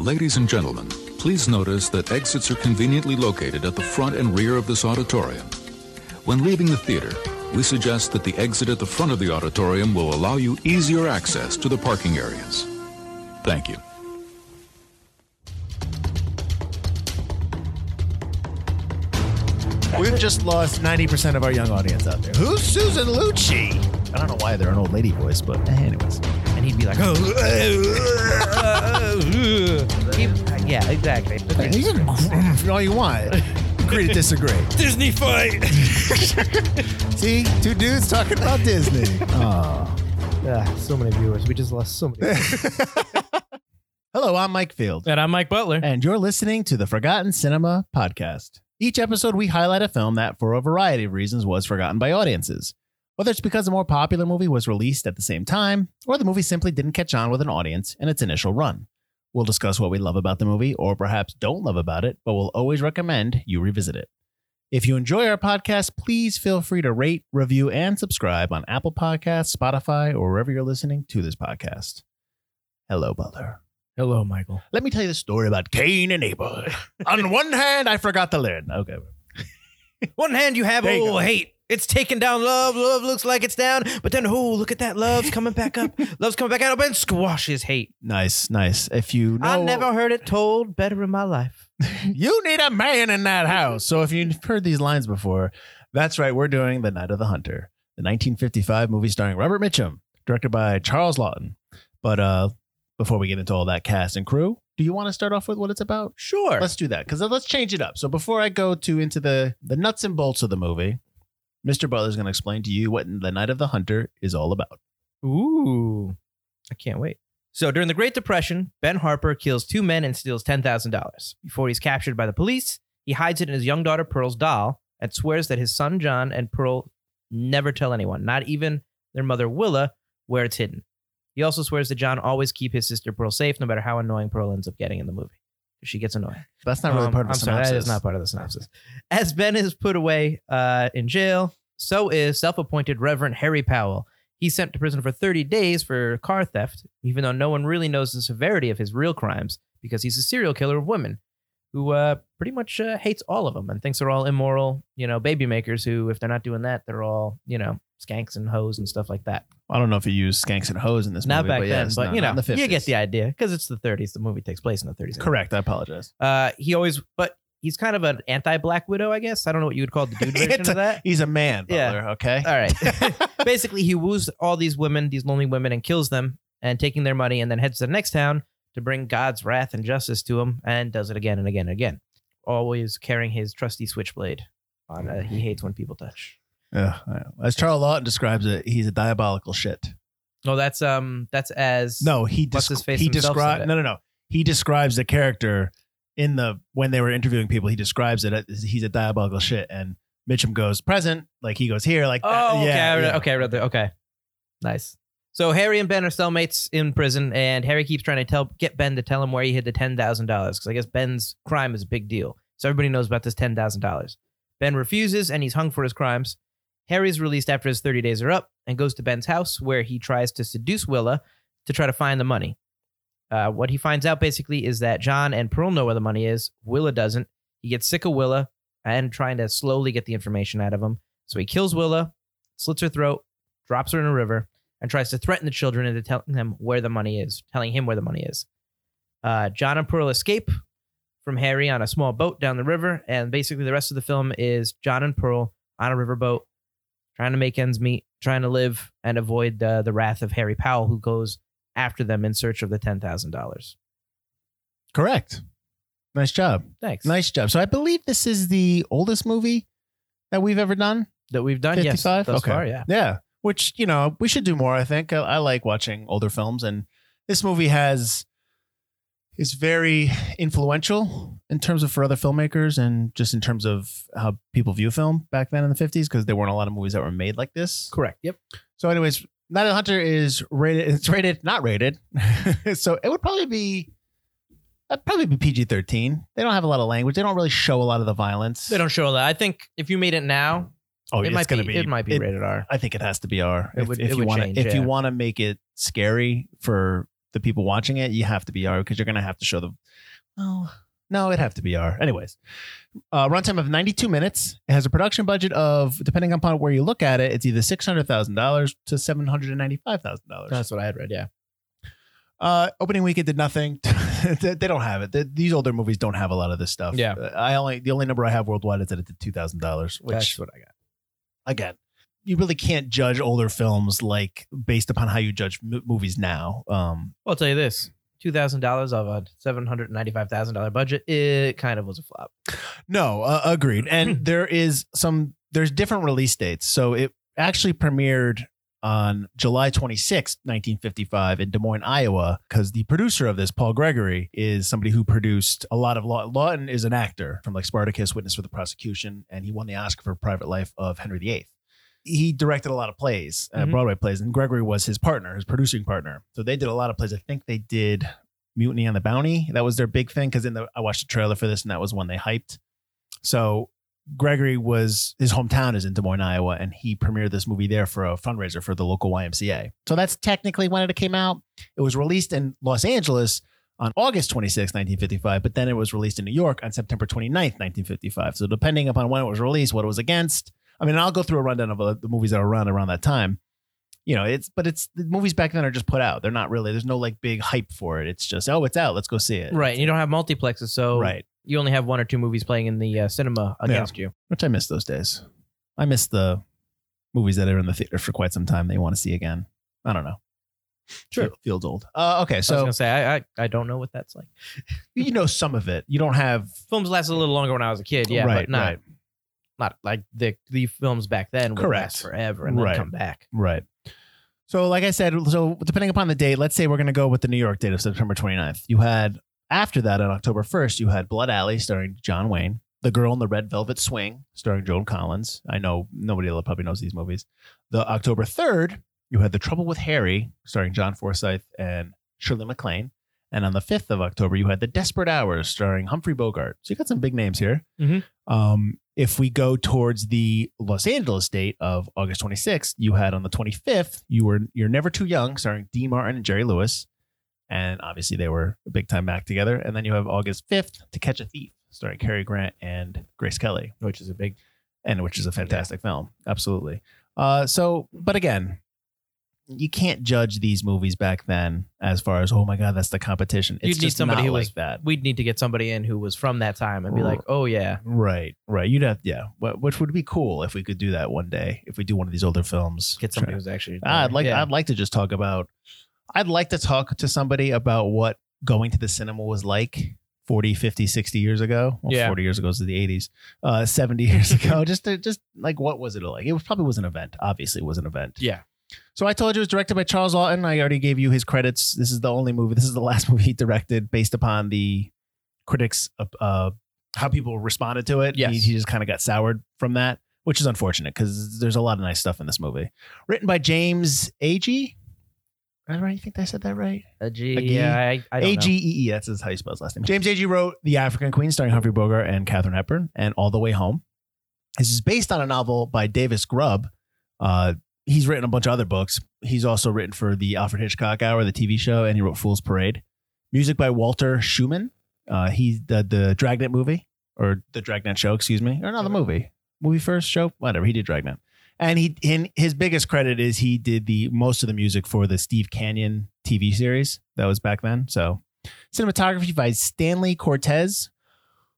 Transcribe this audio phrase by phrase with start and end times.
[0.00, 4.56] Ladies and gentlemen, please notice that exits are conveniently located at the front and rear
[4.56, 5.44] of this auditorium.
[6.24, 7.12] When leaving the theater,
[7.54, 11.06] we suggest that the exit at the front of the auditorium will allow you easier
[11.06, 12.66] access to the parking areas.
[13.44, 13.76] Thank you.
[20.00, 22.32] We've just lost 90% of our young audience out there.
[22.42, 23.76] Who's Susan Lucci?
[24.14, 26.20] I don't know why they're an old lady voice, but eh, anyways.
[26.56, 28.79] And he'd be like, oh, eh, eh, eh.
[29.20, 31.38] Keep- yeah, exactly.
[31.56, 33.34] But You can all you want.
[33.80, 34.50] Agree to disagree.
[34.76, 35.62] Disney fight.
[37.16, 39.18] See, two dudes talking about Disney.
[39.30, 39.96] Oh.
[40.46, 41.46] Ah, so many viewers.
[41.46, 42.38] We just lost so many.
[44.14, 45.78] Hello, I'm Mike Field, And I'm Mike Butler.
[45.82, 48.60] and you're listening to the Forgotten Cinema Podcast.
[48.80, 52.10] Each episode, we highlight a film that, for a variety of reasons, was forgotten by
[52.10, 52.74] audiences.
[53.16, 56.24] Whether it's because a more popular movie was released at the same time, or the
[56.24, 58.86] movie simply didn't catch on with an audience in its initial run.
[59.32, 62.34] We'll discuss what we love about the movie, or perhaps don't love about it, but
[62.34, 64.08] we'll always recommend you revisit it.
[64.72, 68.92] If you enjoy our podcast, please feel free to rate, review, and subscribe on Apple
[68.92, 72.02] Podcasts, Spotify, or wherever you're listening to this podcast.
[72.88, 73.60] Hello, Butler.
[73.96, 74.62] Hello, Michael.
[74.72, 76.64] Let me tell you the story about Cain and Abel.
[77.06, 78.68] On one hand, I forgot to learn.
[78.70, 78.96] Okay.
[80.14, 81.18] One hand you have There you oh go.
[81.18, 81.54] hate.
[81.70, 82.74] It's taken down love.
[82.74, 84.96] Love looks like it's down, but then oh look at that.
[84.96, 85.98] Love's coming back up.
[86.18, 87.94] Love's coming back up and squashes hate.
[88.02, 88.88] Nice, nice.
[88.88, 91.70] If you know, I never heard it told better in my life.
[92.04, 93.84] you need a man in that house.
[93.84, 95.52] So if you've heard these lines before,
[95.92, 96.34] that's right.
[96.34, 100.80] We're doing The Night of the Hunter, the 1955 movie starring Robert Mitchum, directed by
[100.80, 101.54] Charles Laughton.
[102.02, 102.48] But uh,
[102.98, 105.46] before we get into all that cast and crew, do you want to start off
[105.46, 106.14] with what it's about?
[106.16, 106.60] Sure.
[106.60, 107.96] Let's do that because let's change it up.
[107.96, 110.98] So before I go to into the the nuts and bolts of the movie,
[111.66, 111.88] Mr.
[111.88, 114.80] Butler's going to explain to you what The Night of the Hunter is all about.
[115.24, 116.16] Ooh,
[116.70, 117.18] I can't wait.
[117.52, 121.34] So during the Great Depression, Ben Harper kills two men and steals $10,000.
[121.42, 124.80] Before he's captured by the police, he hides it in his young daughter Pearl's doll
[125.00, 126.90] and swears that his son John and Pearl
[127.30, 128.82] never tell anyone, not even
[129.14, 129.92] their mother Willa,
[130.26, 130.84] where it's hidden.
[131.34, 134.30] He also swears that John always keep his sister Pearl safe, no matter how annoying
[134.30, 135.39] Pearl ends up getting in the movie.
[135.84, 136.44] She gets annoying.
[136.64, 137.70] That's not really Um, part of the I'm sorry, synopsis.
[137.72, 138.68] that is not part of the synopsis.
[139.10, 144.06] As Ben is put away uh, in jail, so is self-appointed Reverend Harry Powell.
[144.38, 147.88] He's sent to prison for 30 days for car theft, even though no one really
[147.88, 151.18] knows the severity of his real crimes because he's a serial killer of women
[151.72, 155.06] who uh, pretty much uh, hates all of them and thinks they're all immoral, you
[155.06, 158.48] know, baby makers who, if they're not doing that, they're all, you know, skanks and
[158.48, 159.46] hoes and stuff like that.
[159.70, 161.68] I don't know if you use skanks and hoes in this Not movie, back but
[161.68, 162.58] then, yes, but no, you not know, in the 50s.
[162.58, 164.12] you get the idea because it's the 30s.
[164.12, 165.00] The movie takes place in the 30s.
[165.14, 165.24] anyway.
[165.24, 165.54] Correct.
[165.54, 166.12] I apologize.
[166.18, 169.46] Uh, he always, but he's kind of an anti-Black Widow, I guess.
[169.46, 171.02] I don't know what you would call the dude version of that.
[171.04, 171.92] He's a man, Yeah.
[171.92, 172.42] Butler, okay?
[172.46, 173.28] All right.
[173.44, 177.14] Basically, he woos all these women, these lonely women, and kills them, and taking their
[177.14, 178.42] money, and then heads to the next town
[178.74, 181.70] to bring God's wrath and justice to him, and does it again and again and
[181.70, 182.00] again,
[182.44, 184.42] always carrying his trusty switchblade.
[184.88, 186.39] On uh, he hates when people touch.
[186.72, 186.98] Yeah,
[187.42, 189.84] As Charles Laughton describes it, he's a diabolical shit.
[190.44, 193.96] No, that's um, that's as No, he What's his face he describes no, no, no.
[194.28, 195.72] He describes the character
[196.16, 197.68] in the when they were interviewing people.
[197.68, 199.96] He describes it as he's a diabolical shit, and
[200.30, 203.16] Mitchum goes present, like he goes here, like Oh, uh, okay, yeah, I read, yeah.
[203.16, 203.90] okay, I read the, okay,
[204.62, 204.96] nice.
[205.32, 208.76] So Harry and Ben are cellmates in prison, and Harry keeps trying to tell get
[208.76, 211.36] Ben to tell him where he hid the ten thousand dollars because I guess Ben's
[211.46, 214.16] crime is a big deal, so everybody knows about this ten thousand dollars.
[214.58, 216.36] Ben refuses, and he's hung for his crimes.
[216.90, 219.98] Harry's released after his thirty days are up, and goes to Ben's house where he
[219.98, 221.22] tries to seduce Willa
[221.66, 222.58] to try to find the money.
[223.30, 226.26] Uh, what he finds out basically is that John and Pearl know where the money
[226.26, 226.50] is.
[226.64, 227.28] Willa doesn't.
[227.62, 228.48] He gets sick of Willa
[228.84, 230.98] and trying to slowly get the information out of him.
[231.26, 232.12] So he kills Willa,
[232.56, 233.24] slits her throat,
[233.68, 234.48] drops her in a river,
[234.80, 237.86] and tries to threaten the children into telling them where the money is, telling him
[237.86, 238.46] where the money is.
[239.22, 240.50] Uh, John and Pearl escape
[241.24, 244.02] from Harry on a small boat down the river, and basically the rest of the
[244.02, 246.40] film is John and Pearl on a riverboat,
[247.20, 250.54] trying to make ends meet, trying to live and avoid uh, the wrath of Harry
[250.54, 251.38] Powell, who goes
[251.76, 253.76] after them in search of the ten thousand dollars.
[254.94, 255.42] Correct.
[256.14, 256.64] Nice job.
[256.80, 257.04] Thanks.
[257.04, 257.50] Nice job.
[257.50, 259.66] So I believe this is the oldest movie
[260.30, 261.08] that we've ever done.
[261.32, 261.76] that we've done.
[261.76, 262.26] Yes, 55?
[262.26, 262.50] thus Okay.
[262.50, 262.84] far, yeah.
[262.88, 263.18] Yeah.
[263.42, 265.12] Which, you know, we should do more, I think.
[265.12, 266.86] I, I like watching older films and
[267.28, 268.24] this movie has
[269.36, 274.36] is very influential in terms of for other filmmakers and just in terms of how
[274.52, 276.92] people view film back then in the 50s because there weren't a lot of movies
[276.92, 277.88] that were made like this.
[277.92, 278.18] Correct.
[278.22, 278.36] Yep.
[278.76, 281.98] So anyways, Night of the Hunter is rated it's rated not rated.
[282.74, 283.92] so it would probably be
[284.88, 286.24] that'd probably be PG-13.
[286.36, 287.14] They don't have a lot of language.
[287.16, 288.68] They don't really show a lot of the violence.
[288.68, 289.24] They don't show that.
[289.24, 290.70] I think if you made it now,
[291.12, 292.64] Oh, it it's might gonna be, be It might be it- rated R.
[292.70, 293.72] I think it has to be R.
[293.76, 296.48] It if, would- if it you want to if you want to make it scary
[296.60, 299.44] for the people watching it, you have to be R because you're gonna have to
[299.44, 299.76] show them.
[300.38, 300.72] Oh
[301.12, 301.98] no, it'd have to be R.
[302.00, 302.36] Anyways,
[303.10, 304.60] uh, runtime of 92 minutes.
[304.68, 307.62] It has a production budget of, depending upon where you look at it, it's either
[307.62, 310.50] six hundred thousand dollars to seven hundred and ninety-five thousand dollars.
[310.50, 311.10] That's what I had read.
[311.10, 311.26] Yeah.
[312.38, 313.80] Uh, opening week it did nothing.
[314.40, 315.12] they don't have it.
[315.12, 316.94] They- these older movies don't have a lot of this stuff.
[316.94, 317.12] Yeah.
[317.12, 319.60] Uh, I only the only number I have worldwide is that it did two thousand
[319.60, 320.68] dollars, which That's what I got.
[321.46, 321.74] again,
[322.22, 326.62] you really can't judge older films like based upon how you judge m- movies now.
[326.68, 327.90] Um, Well, I'll tell you this:
[328.20, 331.02] two thousand dollars of a seven hundred ninety-five thousand dollar budget.
[331.08, 332.30] It kind of was a flop.
[332.88, 333.86] no, uh, agreed.
[333.88, 336.66] And there is some there's different release dates.
[336.66, 338.42] So it actually premiered
[338.82, 344.30] on July 26, 1955 in Des Moines, Iowa, because the producer of this, Paul Gregory,
[344.32, 348.14] is somebody who produced a lot of Law- Laughton is an actor from like Spartacus,
[348.14, 351.46] Witness for the Prosecution, and he won the Oscar for Private Life of Henry VIII.
[352.02, 353.70] He directed a lot of plays, uh, Mhm.
[353.72, 356.22] Broadway plays, and Gregory was his partner, his producing partner.
[356.34, 357.12] So they did a lot of plays.
[357.12, 358.08] I think they did
[358.56, 359.48] Mutiny on the Bounty.
[359.52, 361.70] That was their big thing because in the I watched the trailer for this, and
[361.70, 362.58] that was one they hyped.
[363.22, 363.70] So
[364.16, 367.86] Gregory was his hometown is in Des Moines, Iowa, and he premiered this movie there
[367.86, 369.70] for a fundraiser for the local YMCA.
[369.86, 371.42] So that's technically when it came out.
[371.76, 373.42] It was released in Los Angeles
[373.78, 377.58] on August 26, 1955, but then it was released in New York on September 29th,
[377.58, 378.36] 1955.
[378.36, 380.52] So depending upon when it was released, what it was against.
[380.80, 382.88] I mean, I'll go through a rundown of uh, the movies that were around around
[382.88, 383.38] that time.
[384.06, 386.22] You know, it's but it's the movies back then are just put out.
[386.22, 386.72] They're not really.
[386.72, 388.08] There's no like big hype for it.
[388.08, 388.94] It's just oh, it's out.
[388.94, 389.52] Let's go see it.
[389.52, 389.72] Right.
[389.72, 391.24] And you don't have multiplexes, so Right.
[391.44, 394.12] you only have one or two movies playing in the uh, cinema against you.
[394.28, 395.22] which I miss those days.
[395.76, 396.42] I miss the
[397.14, 398.68] movies that are in the theater for quite some time.
[398.68, 399.46] They want to see again.
[399.84, 400.16] I don't know.
[401.10, 401.24] Sure.
[401.26, 401.84] Feel- feels old.
[401.94, 404.16] Uh, okay, So I was so gonna say I, I I don't know what that's
[404.16, 404.26] like.
[404.94, 405.84] you know some of it.
[405.88, 408.42] You don't have Films lasted a little longer when I was a kid, yeah, right,
[408.46, 408.78] but not right,
[409.60, 411.82] not like the the films back then would Correct.
[411.94, 412.76] last forever and then Right.
[412.76, 413.28] come back.
[413.32, 413.62] right.
[414.46, 417.06] So, like I said, so depending upon the date, let's say we're going to go
[417.06, 418.64] with the New York date of September 29th.
[418.66, 422.90] You had after that on October 1st, you had Blood Alley starring John Wayne, The
[422.90, 425.40] Girl in the Red Velvet Swing starring Joan Collins.
[425.48, 427.26] I know nobody probably knows these movies.
[427.70, 432.90] The October 3rd, you had The Trouble with Harry starring John Forsythe and Shirley MacLaine.
[433.32, 436.58] And on the 5th of October, you had The Desperate Hours starring Humphrey Bogart.
[436.62, 437.62] So you got some big names here.
[437.80, 438.02] Mhm.
[438.26, 443.22] Um, if we go towards the Los Angeles date of August 26th, you had on
[443.22, 446.86] the 25th, you were You're Never Too Young starring Dean Martin and Jerry Lewis.
[447.48, 449.56] And obviously they were a big time back together.
[449.56, 453.38] And then you have August 5th, To Catch a Thief starring Cary Grant and Grace
[453.38, 454.36] Kelly Which is a big
[454.84, 456.10] and which is a fantastic film.
[456.26, 456.80] Absolutely.
[457.16, 458.58] Uh, so, but again,
[459.56, 462.98] you can't judge these movies back then as far as oh my god, that's the
[462.98, 463.56] competition.
[463.62, 464.84] It's You'd need just somebody not who like was- that.
[464.84, 467.44] we'd need to get somebody in who was from that time and be like, oh
[467.46, 467.78] yeah.
[467.84, 468.68] Right, right.
[468.68, 471.62] You'd have yeah, wh- which would be cool if we could do that one day.
[471.66, 474.26] If we do one of these older films, Get somebody who's actually Ah, I'd like
[474.26, 474.40] yeah.
[474.40, 475.48] I'd like to just talk about.
[476.14, 480.54] I'd like to talk to somebody about what going to the cinema was like 40,
[480.54, 481.78] 50, 60 years ago.
[481.82, 482.06] Well, Yeah.
[482.06, 483.08] 40 years ago is the 80s.
[483.42, 484.64] Uh, 70 years ago.
[484.64, 486.24] just to, just like what was it like?
[486.26, 487.16] It was probably was an event.
[487.20, 488.16] Obviously, it was an event.
[488.20, 488.40] Yeah.
[488.94, 490.44] So I told you it was directed by Charles Laughton.
[490.44, 491.74] I already gave you his credits.
[491.74, 492.54] This is the only movie.
[492.54, 494.90] This is the last movie he directed based upon the
[495.46, 496.50] critics uh, uh
[496.96, 498.16] how people responded to it.
[498.16, 498.32] Yes.
[498.32, 501.60] He, he just kind of got soured from that, which is unfortunate because there's a
[501.60, 502.70] lot of nice stuff in this movie.
[503.08, 504.74] Written by James Agee.
[505.68, 505.82] Right?
[505.82, 506.82] I think I said that right.
[507.00, 507.54] A G, A G?
[507.54, 508.52] yeah, I, I A don't G.
[508.52, 508.90] E E.
[508.90, 509.84] That's his- how you spell his last name.
[509.84, 513.38] James Agee wrote The African Queen, starring Humphrey Bogart and Katharine Hepburn, and All the
[513.38, 513.82] Way Home.
[514.58, 516.66] This is based on a novel by Davis Grubb.
[517.20, 517.54] Uh,
[517.90, 519.00] he's written a bunch of other books.
[519.20, 522.40] He's also written for the Alfred Hitchcock Hour, the TV show, and he wrote Fool's
[522.40, 522.82] Parade.
[523.32, 524.70] Music by Walter Schumann.
[525.08, 528.90] Uh, he did the Dragnet movie or the Dragnet show, excuse me, or not the
[528.90, 530.64] movie, movie first show, whatever.
[530.64, 531.18] He did Dragnet,
[531.58, 535.08] and he in his biggest credit is he did the most of the music for
[535.08, 537.86] the Steve Canyon TV series that was back then.
[537.88, 538.22] So
[538.72, 540.90] cinematography by Stanley Cortez,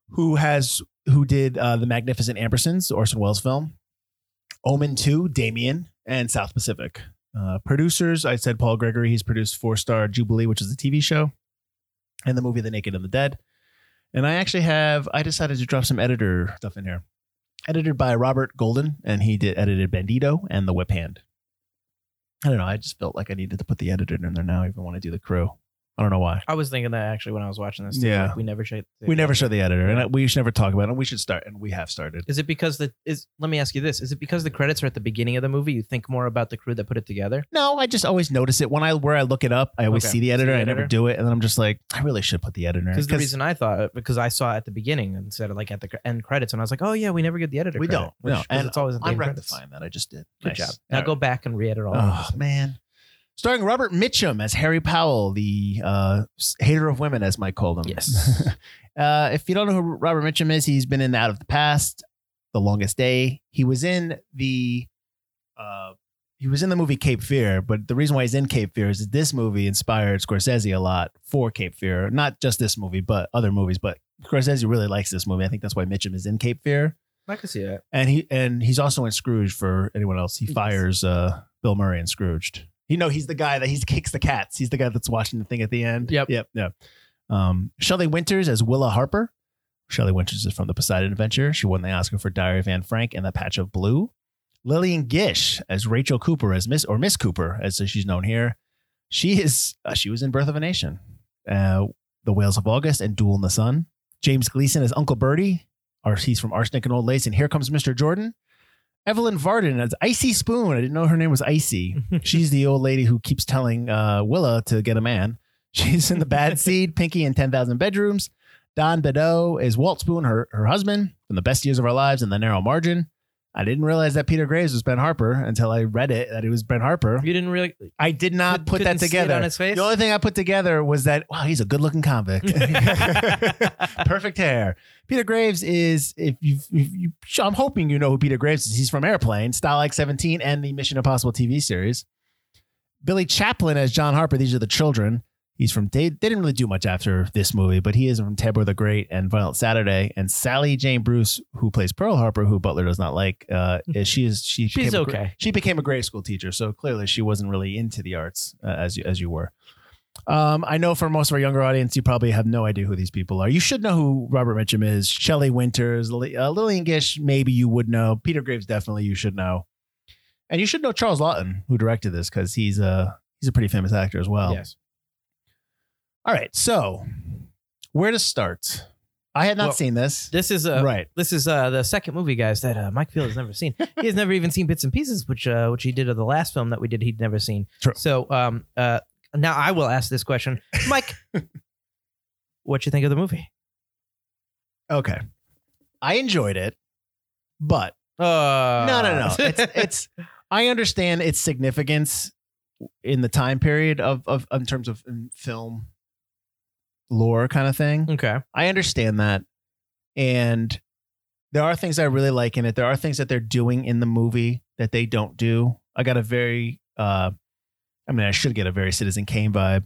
[0.09, 3.73] who has who did uh, the Magnificent Ambersons, Orson Welles film,
[4.65, 7.01] Omen Two, Damien, and South Pacific.
[7.37, 9.09] Uh, producers, I said Paul Gregory.
[9.09, 11.31] He's produced Four Star Jubilee, which is a TV show,
[12.25, 13.37] and the movie The Naked and the Dead.
[14.13, 17.03] And I actually have I decided to drop some editor stuff in here.
[17.67, 21.21] Edited by Robert Golden, and he did edited Bandido and The Whip Hand.
[22.45, 22.65] I don't know.
[22.65, 24.83] I just felt like I needed to put the editor in there now, I even
[24.83, 25.51] when I do the crew.
[25.97, 26.41] I don't know why.
[26.47, 27.99] I was thinking that actually when I was watching this.
[27.99, 28.27] too, Yeah.
[28.27, 28.85] like, we never showed.
[29.01, 30.89] We never show the editor, and we should never talk about it.
[30.89, 32.23] And We should start, and we have started.
[32.27, 33.27] Is it because the is?
[33.39, 35.43] Let me ask you this: Is it because the credits are at the beginning of
[35.43, 35.73] the movie?
[35.73, 37.43] You think more about the crew that put it together?
[37.51, 39.71] No, I just always notice it when I where I look it up.
[39.77, 40.13] I always Okay.
[40.13, 40.51] see the editor.
[40.53, 42.55] See the I never do it, and then I'm just like, I really should put
[42.55, 42.85] the editor.
[42.89, 45.69] Because the reason I thought because I saw it at the beginning instead of like
[45.69, 47.77] at the end credits, and I was like, oh yeah, we never get the editor.
[47.77, 48.13] we credit, don't.
[48.21, 49.51] which- no, and it's always at the I'm end credits.
[49.51, 49.83] rectifying that.
[49.83, 50.25] I just did.
[50.41, 50.57] Good Nice.
[50.57, 50.69] job.
[50.69, 51.05] All Now right.
[51.05, 51.93] go back and re-edit all.
[51.95, 52.79] Oh man,
[53.35, 56.23] Starring Robert Mitchum as Harry Powell, the uh,
[56.59, 57.85] hater of women, as Mike called him.
[57.87, 58.47] Yes.
[58.97, 61.45] uh, if you don't know who Robert Mitchum is, he's been in Out of the
[61.45, 62.03] Past,
[62.53, 63.41] The Longest Day.
[63.49, 64.87] He was in the
[65.57, 65.93] uh,
[66.37, 68.89] he was in the movie Cape Fear, but the reason why he's in Cape Fear
[68.89, 72.09] is that this movie inspired Scorsese a lot for Cape Fear.
[72.09, 73.77] Not just this movie, but other movies.
[73.77, 75.45] But Scorsese really likes this movie.
[75.45, 76.97] I think that's why Mitchum is in Cape Fear.
[77.27, 77.83] I can see that.
[77.91, 80.35] And he and he's also in Scrooge for anyone else.
[80.35, 82.65] He fires uh, Bill Murray in Scrooged.
[82.93, 84.55] You know, he's the guy that he kicks the cats.
[84.55, 86.11] He's the guy that's watching the thing at the end.
[86.11, 86.29] Yep.
[86.29, 86.49] Yep.
[86.53, 86.73] Yep.
[87.27, 89.33] Um, Shelley Winters as Willa Harper.
[89.89, 91.53] Shelley Winters is from the Poseidon Adventure.
[91.53, 94.11] She won the Oscar for Diary of Anne Frank and The Patch of Blue.
[94.63, 98.57] Lillian Gish as Rachel Cooper as Miss or Miss Cooper as she's known here.
[99.09, 100.99] She is uh, she was in Birth of a Nation,
[101.49, 101.87] uh,
[102.25, 103.87] The Whales of August, and Duel in the Sun.
[104.21, 105.65] James Gleason as Uncle Bertie.
[106.05, 107.95] Or he's from Arsenic and Old Lace, and Here Comes Mr.
[107.95, 108.35] Jordan.
[109.05, 110.71] Evelyn Varden as Icy Spoon.
[110.71, 112.01] I didn't know her name was Icy.
[112.23, 115.37] She's the old lady who keeps telling uh, Willa to get a man.
[115.73, 118.29] She's in the Bad Seed, Pinky, and 10,000 Bedrooms.
[118.75, 122.21] Don Beddoe is Walt Spoon, her, her husband, from The Best Years of Our Lives
[122.21, 123.07] and The Narrow Margin.
[123.55, 126.49] I didn't realize that Peter Graves was Ben Harper until I read it that it
[126.49, 127.21] was Ben Harper.
[127.23, 129.35] You didn't really I did not Could- put that couldn't see it together.
[129.35, 129.75] on his face?
[129.75, 132.47] The only thing I put together was that wow, he's a good-looking convict.
[134.05, 134.75] Perfect hair.
[135.07, 137.11] Peter Graves is if you, if you
[137.43, 138.75] I'm hoping you know who Peter Graves is.
[138.75, 142.05] He's from Airplane, Stalag 17, and the Mission Impossible TV series.
[143.03, 144.37] Billy Chapin as John Harper.
[144.37, 145.23] These are the children.
[145.55, 145.87] He's from.
[145.89, 148.73] They, they didn't really do much after this movie, but he is from Tobor the
[148.73, 150.11] Great and Violent Saturday.
[150.15, 154.07] And Sally Jane Bruce, who plays Pearl Harper, who Butler does not like, uh, is
[154.07, 155.33] she is she She's became a okay.
[155.37, 158.67] she became a grade school teacher, so clearly she wasn't really into the arts uh,
[158.67, 159.51] as you as you were.
[160.27, 162.95] Um, I know for most of our younger audience, you probably have no idea who
[162.95, 163.49] these people are.
[163.49, 165.07] You should know who Robert Mitchum is.
[165.07, 168.19] Shelley Winters, uh, Lillian Gish, maybe you would know.
[168.23, 169.65] Peter Graves, definitely you should know.
[170.49, 173.67] And you should know Charles Laughton, who directed this, because he's a he's a pretty
[173.67, 174.53] famous actor as well.
[174.53, 174.75] yes.
[176.25, 177.05] All right, so
[177.91, 178.85] where to start?
[179.35, 180.29] I had not Well, seen this.
[180.29, 181.07] This is uh, right.
[181.15, 183.73] This is uh, the second movie, guys, that uh, Mike Field has never seen.
[183.99, 186.23] He has never even seen bits and pieces, which uh, which he did of the
[186.25, 187.01] last film that we did.
[187.01, 187.67] He'd never seen.
[187.81, 187.93] True.
[187.95, 188.99] So um, uh,
[189.35, 191.15] now I will ask this question, Mike.
[192.63, 193.49] what you think of the movie?
[194.91, 195.19] Okay.
[196.01, 196.75] I enjoyed it,
[197.59, 199.35] but Uh, no, no, no.
[199.39, 200.09] It's it's.
[200.51, 202.31] I understand its significance
[203.03, 205.03] in the time period of of in terms of
[205.33, 205.87] film
[207.09, 208.07] lore kind of thing.
[208.11, 208.39] okay.
[208.53, 209.43] I understand that,
[210.15, 210.79] and
[211.51, 212.75] there are things I really like in it.
[212.75, 215.77] There are things that they're doing in the movie that they don't do.
[215.95, 217.31] I got a very, uh,
[218.09, 219.83] I mean, I should get a very Citizen Kane vibe,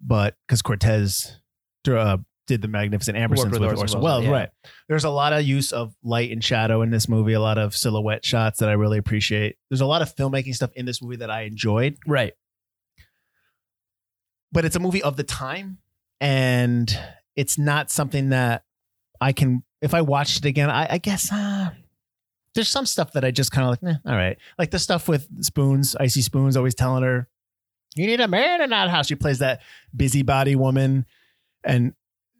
[0.00, 1.40] but because Cortez
[1.88, 2.16] uh,
[2.48, 4.30] did the Magnificent Ambersons with with, Orson Welles, yeah.
[4.30, 4.48] right?
[4.88, 7.32] There's a lot of use of light and shadow in this movie.
[7.34, 9.56] A lot of silhouette shots that I really appreciate.
[9.70, 12.32] There's a lot of filmmaking stuff in this movie that I enjoyed Right.
[14.52, 15.78] but it's a movie of the time
[16.20, 16.96] and
[17.36, 18.64] it's not something that
[19.20, 21.70] I can if I watched it again, I, I guess uh,
[22.54, 24.38] there's some stuff that I just kind of like, eh, all right.
[24.58, 27.28] Like the stuff with spoons, icy spoons, always telling her,
[27.96, 29.06] You need a man in that house.
[29.08, 29.60] She plays that
[29.94, 31.04] busybody woman.
[31.64, 31.92] And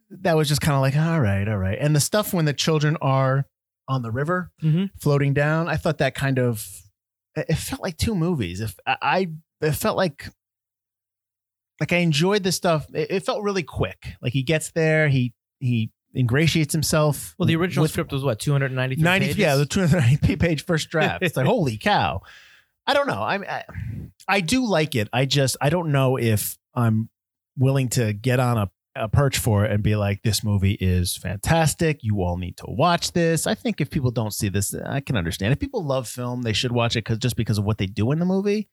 [0.09, 1.77] that was just kind of like, all right, all right.
[1.79, 3.45] And the stuff when the children are
[3.87, 4.89] on the river Mhm.
[4.99, 6.65] floating down, I thought that kind of
[7.35, 8.59] it felt like two movies.
[8.61, 9.29] If I
[9.61, 10.29] it felt like
[11.79, 12.87] like I enjoyed this stuff.
[12.93, 14.13] It, it felt really quick.
[14.21, 17.35] Like he gets there, he he ingratiates himself.
[17.37, 19.37] Well, the original with script was what 293 ninety, pages?
[19.37, 21.23] yeah, the two hundred ninety page first draft.
[21.23, 22.21] It's like holy cow.
[22.87, 23.21] I don't know.
[23.21, 23.63] I'm, I
[24.27, 25.09] I do like it.
[25.11, 27.09] I just I don't know if I'm
[27.57, 31.15] willing to get on a, a perch for it and be like, this movie is
[31.17, 31.99] fantastic.
[32.03, 33.47] You all need to watch this.
[33.47, 35.53] I think if people don't see this, I can understand.
[35.53, 38.11] If people love film, they should watch it because just because of what they do
[38.11, 38.69] in the movie.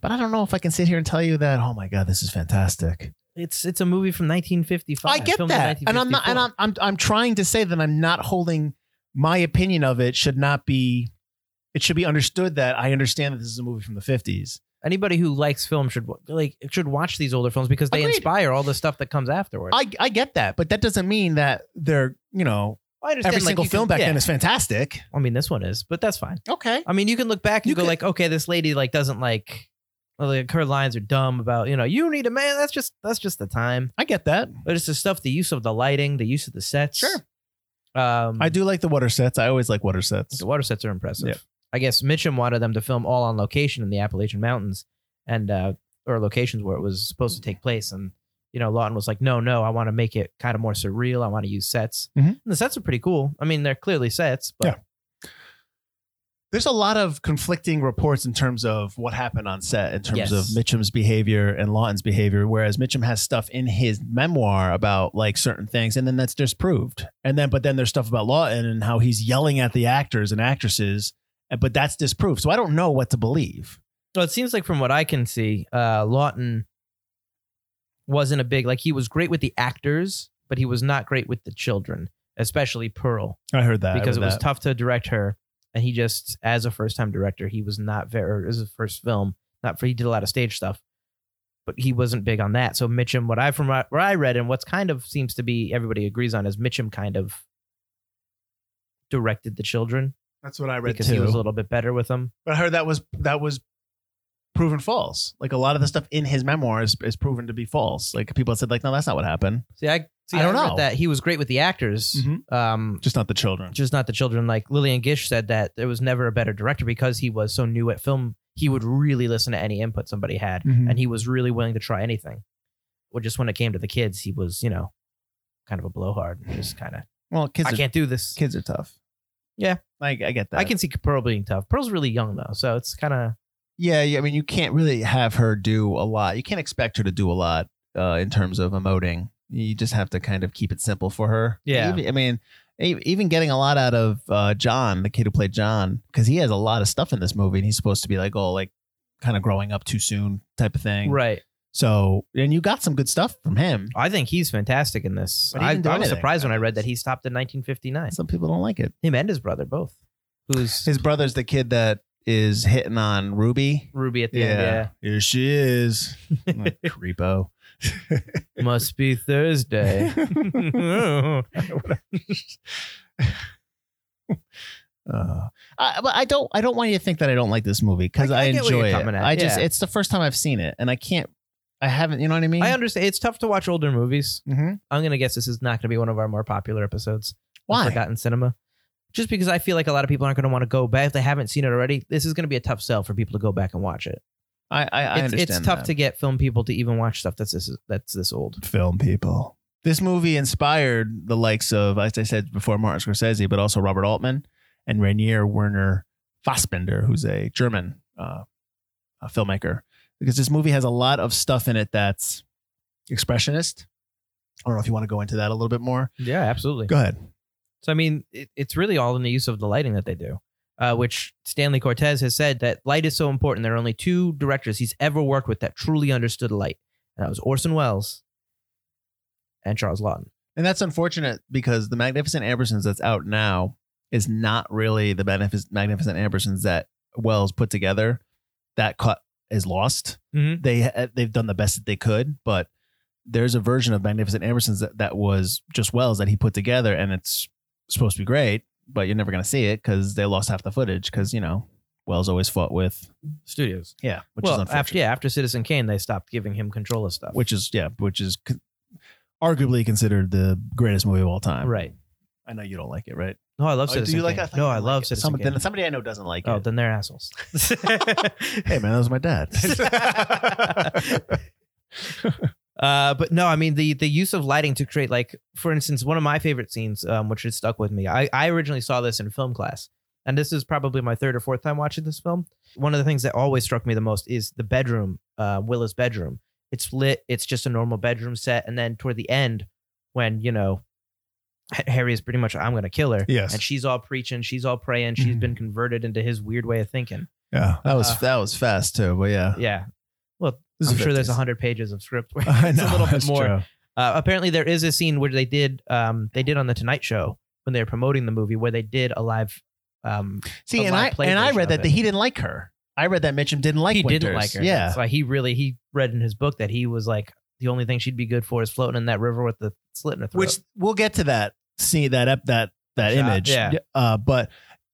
[0.00, 1.60] But I don't know if I can sit here and tell you that.
[1.60, 3.12] Oh my god, this is fantastic.
[3.36, 5.10] It's it's a movie from 1955.
[5.10, 8.00] I get that, and I'm not, and I'm, I'm, I'm trying to say that I'm
[8.00, 8.74] not holding
[9.14, 11.08] my opinion of it should not be.
[11.72, 14.58] It should be understood that I understand that this is a movie from the 50s.
[14.84, 18.16] Anybody who likes film should like should watch these older films because they Agreed.
[18.16, 19.76] inspire all the stuff that comes afterwards.
[19.78, 23.44] I, I get that, but that doesn't mean that they're, you know, I understand every
[23.44, 24.06] like, single film can- back yeah.
[24.06, 25.00] then is fantastic.
[25.14, 26.38] I mean, this one is, but that's fine.
[26.48, 26.82] Okay.
[26.86, 28.90] I mean, you can look back and You go could- like, okay, this lady like
[28.90, 29.68] doesn't like,
[30.20, 32.56] like her lines are dumb about you know you need a man.
[32.56, 33.92] That's just that's just the time.
[33.98, 34.50] I get that.
[34.64, 36.98] But it's the stuff, the use of the lighting, the use of the sets.
[36.98, 37.24] Sure.
[37.94, 39.38] Um, I do like the water sets.
[39.38, 40.38] I always like water sets.
[40.38, 41.28] The water sets are impressive.
[41.28, 41.34] Yeah.
[41.72, 44.84] I guess Mitchum wanted them to film all on location in the Appalachian Mountains
[45.26, 45.72] and uh,
[46.06, 47.90] or locations where it was supposed to take place.
[47.92, 48.12] And
[48.52, 50.72] you know, Laughton was like, "No, no, I want to make it kind of more
[50.72, 51.22] surreal.
[51.24, 52.26] I want to use sets." Mhm.
[52.28, 53.34] And the sets are pretty cool.
[53.40, 54.74] I mean, they're clearly sets, but Yeah.
[56.52, 60.18] There's a lot of conflicting reports in terms of what happened on set, in terms
[60.18, 60.32] Yes.
[60.32, 62.46] of Mitchum's behavior and Laughton's behavior.
[62.48, 67.06] Whereas Mitchum has stuff in his memoir about like certain things, and then that's disproved.
[67.22, 70.32] And then, but then there's stuff about Laughton and how he's yelling at the actors
[70.32, 71.12] and actresses,
[71.60, 72.40] but that's disproved.
[72.40, 73.78] So I don't know what to believe.
[74.16, 76.64] Well, it seems like from what I can see, uh, Laughton
[78.08, 81.28] wasn't a big like he was great with the actors, but he was not great
[81.28, 84.40] with the children, especially Pearl, I heard that because I it heard was that.
[84.40, 85.36] tough to direct her.
[85.74, 88.44] And he just, as a first time director, he was not very.
[88.44, 90.80] It was his first film, not for he did a lot of stage stuff,
[91.64, 92.76] but he wasn't big on that.
[92.76, 95.42] So Mitchum, what I from what where I read and what's kind of seems to
[95.42, 97.34] be everybody agrees on is Mitchum kind of
[99.10, 101.14] directed the children That's what I read because too.
[101.14, 102.32] he was a little bit better with them.
[102.44, 103.60] But I heard that was that was
[104.54, 105.34] proven false.
[105.40, 108.14] Like a lot of the stuff in his memoir is, is proven to be false.
[108.14, 109.62] Like people said, like, no, that's not what happened.
[109.76, 110.76] See, I see, I don't know.
[110.76, 112.14] that he was great with the actors.
[112.24, 112.52] Mhm.
[112.52, 113.72] Um, Just not the children.
[113.72, 114.46] just not the children.
[114.46, 117.64] Like Lillian Gish said that there was never a better director because he was so
[117.66, 118.36] new at film.
[118.54, 120.88] He would really listen to any input somebody had, Mhm.
[120.90, 122.42] and he was really willing to try anything.
[123.12, 124.92] Well, just when it came to the kids, he was, you know,
[125.68, 126.40] kind of a blowhard.
[126.50, 128.34] Just kind of, Well, kids I are, can't do this.
[128.34, 128.98] kids are tough.
[129.56, 129.76] Yeah.
[130.00, 130.58] I, I get that.
[130.58, 131.68] I can see Pearl being tough.
[131.68, 133.32] Pearl's really young though, so it's kind of
[133.76, 134.18] Yeah, yeah.
[134.18, 136.36] I mean, you can't really have her do a lot.
[136.36, 139.30] You can't expect her to do a lot uh, in terms of emoting.
[139.50, 141.60] You just have to kind of keep it simple for her.
[141.64, 141.92] Yeah.
[141.92, 142.40] Even- I mean,
[142.78, 146.36] even getting a lot out of uh, John, the kid who played John, because he
[146.36, 148.52] has a lot of stuff in this movie, and he's supposed to be like, oh,
[148.52, 148.70] like
[149.20, 151.10] kind of growing up too soon type of thing.
[151.10, 151.40] right.
[151.72, 153.90] So, and you got some good stuff from him.
[153.94, 155.54] I think he's fantastic in this.
[155.56, 156.08] I, I was anything.
[156.08, 158.10] surprised when I read that he stopped in 1959.
[158.10, 158.92] Some people don't like it.
[159.02, 159.94] Him and his brother both.
[160.48, 163.88] Who's His brother's the kid that is hitting on Ruby.
[163.92, 164.60] Ruby at the end?
[164.60, 164.88] Yeah.
[165.00, 166.16] Here she is.
[166.48, 167.50] Like, Creepo.
[168.58, 170.12] Must be Thursday.
[175.12, 176.48] Uh, I, but I don't.
[176.52, 178.42] I don't want you to think that I don't like this movie because I- I,
[178.42, 178.94] I enjoy it.
[178.94, 179.58] at, I just.
[179.58, 179.64] yeah.
[179.64, 181.28] It's the first time I've seen it, and I can't.
[181.80, 182.20] I haven't.
[182.20, 182.62] You know what I mean?
[182.62, 183.06] I understand.
[183.06, 184.42] It's tough to watch older movies.
[184.46, 187.30] hmm I'm gonna guess this is not gonna be one of our more popular episodes.
[187.30, 187.88] of Why?
[187.88, 188.54] Forgotten Cinema.
[189.12, 191.06] Just because I feel like a lot of people aren't gonna want to go back
[191.08, 192.04] if they haven't seen it already.
[192.08, 194.22] This is gonna be a tough sell for people to go back and watch it.
[194.70, 194.82] I.
[194.82, 195.50] I, I it's, understand.
[195.50, 195.86] it's tough that.
[195.86, 198.64] to get film people to even watch stuff that's this that's this old.
[198.64, 199.56] film people.
[199.82, 204.04] This movie inspired the likes of, as I said before, Martin Scorsese, but also Robert
[204.04, 204.46] Altman
[204.86, 206.04] and Rainer Werner
[206.46, 208.44] Fassbinder, who's a German uh,
[209.22, 209.80] a filmmaker.
[210.18, 212.44] Because this movie has a lot of stuff in it that's
[213.10, 213.86] expressionist.
[214.64, 216.10] I don't know if you want to go into that a little bit more.
[216.18, 216.86] Yeah, absolutely.
[216.86, 217.16] Go ahead.
[217.82, 220.14] So I mean, it, it's really all in the use of the lighting that they
[220.14, 220.38] do.
[220.80, 223.62] Uh, which Stanley Cortez has said that light is so important.
[223.64, 226.78] There are only two directors he's ever worked with that truly understood light,
[227.16, 228.22] and that was Orson Welles
[229.64, 230.30] and Charles Laughton.
[230.56, 233.76] And that's unfortunate because the Magnificent Ambersons that's out now
[234.10, 238.20] is not really the Magnific- Magnificent Ambersons that Welles put together.
[238.76, 240.18] That cut is lost.
[240.34, 240.62] Mhm.
[240.62, 242.68] They uh, they've done the best that they could, but
[243.26, 246.94] there's a version of Magnificent Ambersons that, that was just Welles that he put together,
[246.94, 247.48] and it's
[247.90, 248.62] supposed to be great,
[248.92, 251.66] but you're never gonna see it because they lost half the footage because you know
[252.06, 253.10] Welles always fought with
[253.44, 253.94] Studios.
[254.02, 254.78] yeah, which is well, unfortunate.
[254.78, 257.34] after yeah, after Citizen Kane, they stopped giving him control of stuff.
[257.34, 258.56] which is yeah, which is c-
[259.42, 261.66] arguably considered the greatest movie of all time.
[261.68, 261.94] right?
[262.46, 263.36] I know you don't like it, right?
[263.60, 264.44] No, I love Oh, Citizen do you like Kane.
[264.46, 264.48] it?
[264.48, 265.06] thought no, you I didn't love like it.
[265.06, 265.52] Citizen Some- Kane.
[265.52, 266.56] then somebody I know doesn't like oh, it.
[266.56, 267.30] Oh, then they're assholes.
[268.66, 269.50] hey man, that was my dad.
[272.80, 276.02] Uh, but no, I mean the the use of lighting to create like, for instance,
[276.04, 278.08] one of my favorite scenes, um, which has stuck with me.
[278.08, 279.90] I, I originally saw this in film class,
[280.24, 282.46] and this is probably my third or fourth time watching this film.
[282.76, 285.92] One of the things that always struck me the most is the bedroom, uh, Willa's
[285.92, 286.40] bedroom.
[286.72, 287.22] It's lit.
[287.28, 289.66] It's just a normal bedroom set, and then toward the end,
[290.14, 290.82] when you know.
[291.86, 293.24] Harry is pretty much, I'm going to kill her.
[293.28, 293.52] Yes.
[293.52, 294.42] And she's all preaching.
[294.42, 295.14] She's all praying.
[295.14, 295.40] She's Mhm.
[295.40, 297.28] been converted into his weird way of thinking.
[297.52, 299.84] yeah, that was Uh, that was fast too, but yeah, Yeah.
[300.80, 301.30] Well, This is I'm sure there's 50s.
[301.30, 303.64] 100 pages of script where it's know a little bit more.
[303.96, 307.04] Uh, apparently, there is a scene where they did um, they did on the Tonight
[307.04, 309.60] Show when they were promoting the movie where they did a live.
[310.04, 312.38] Um, See, a and I live play and I read of that he didn't like
[312.38, 312.72] her.
[312.96, 314.20] I read that Mitchum didn't like he Winters.
[314.20, 314.62] didn't like her.
[314.62, 317.68] Yeah, That's why he really he read in his book that he was like the
[317.68, 320.20] only thing she'd be good for is floating in that river with the slit in
[320.22, 320.38] her throat.
[320.40, 323.50] which we'll get to that see that ep, that that Shot, image.
[323.50, 323.72] yeah.
[323.94, 324.50] Uh, but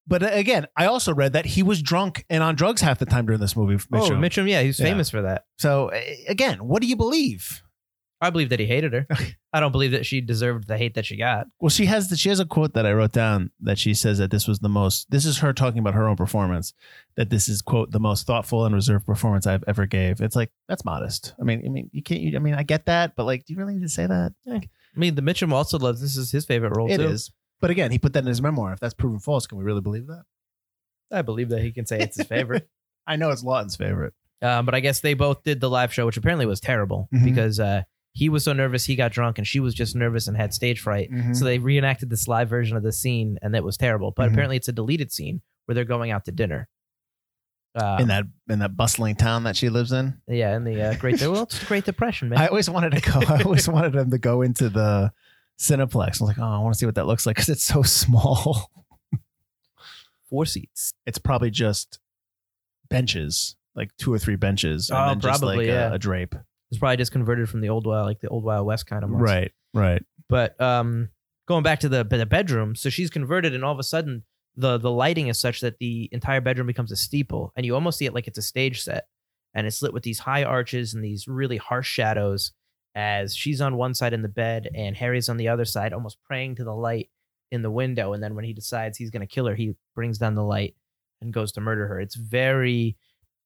[0.06, 3.26] but again, I also read that he was drunk and on drugs half the time
[3.26, 3.74] during this movie.
[3.92, 4.18] oh, Mitchum.
[4.20, 4.86] Mitchum, yeah, he's Yeah.
[4.86, 5.44] famous for that.
[5.58, 7.62] So uh, again, what do you believe?
[8.18, 9.06] I believe that he hated her.
[9.52, 11.48] I don't believe that she deserved the hate that she got.
[11.60, 14.16] Well, she has the, she has a quote that I wrote down that she says
[14.18, 15.10] that this was the most.
[15.10, 16.72] This is her talking about her own performance.
[17.16, 20.22] That this is quote the most thoughtful and reserved performance I've ever gave.
[20.22, 21.34] It's like that's modest.
[21.38, 22.22] I mean, I mean, you can't.
[22.22, 24.32] You, I mean, I get that, but like, do you really need to say that?
[24.50, 24.60] I
[24.98, 27.04] mean, the Mitchum also loves this is his favorite role It too.
[27.08, 27.30] is.
[27.60, 28.72] But again, he put that in his memoir.
[28.72, 30.24] If that's proven false, can we really believe that?
[31.10, 32.68] I believe that he can say it's his favorite.
[33.06, 34.12] I know it's Laughton's favorite.
[34.42, 37.24] um, but I guess they both did the live show, which apparently was terrible Mhm.
[37.24, 40.36] because uh, he was so nervous he got drunk, and she was just nervous and
[40.36, 41.10] had stage fright.
[41.10, 41.34] Mhm.
[41.36, 44.10] So they reenacted this live version of the scene, and it was terrible.
[44.10, 44.32] But Mhm.
[44.32, 46.68] apparently, it's a deleted scene where they're going out to dinner.
[47.74, 50.14] Uh, in that in that bustling town that she lives in.
[50.26, 52.38] yeah, in the uh, Great well, it's Great Depression, man.
[52.38, 53.20] I always wanted to go.
[53.28, 55.12] I always wanted them to go into the
[55.58, 55.98] Cineplex.
[55.98, 57.82] I was like, oh, I want to see what that looks like because it's so
[57.84, 58.70] small.
[60.28, 60.92] Four seats.
[61.06, 62.00] It's probably just
[62.90, 65.90] benches, like two or three benches, and Oh, then just probably, like yeah.
[65.90, 66.34] a, a drape.
[66.70, 69.10] It's probably just converted from the old wild, like the old Wild West kind of
[69.10, 69.22] ones.
[69.22, 70.02] Right, right.
[70.28, 71.10] But um,
[71.46, 74.24] going back to the the bedroom, so she's converted, and all of a sudden
[74.56, 77.98] the the lighting is such that the entire bedroom becomes a steeple, and you almost
[77.98, 79.06] see it like it's a stage set,
[79.54, 82.50] and it's lit with these high arches and these really harsh shadows.
[82.96, 86.16] As she's on one side in the bed and Harry's on the other side, almost
[86.24, 87.10] praying to the light
[87.52, 88.14] in the window.
[88.14, 90.74] And then when he decides he's going to kill her, he brings down the light
[91.20, 92.00] and goes to murder her.
[92.00, 92.96] It's very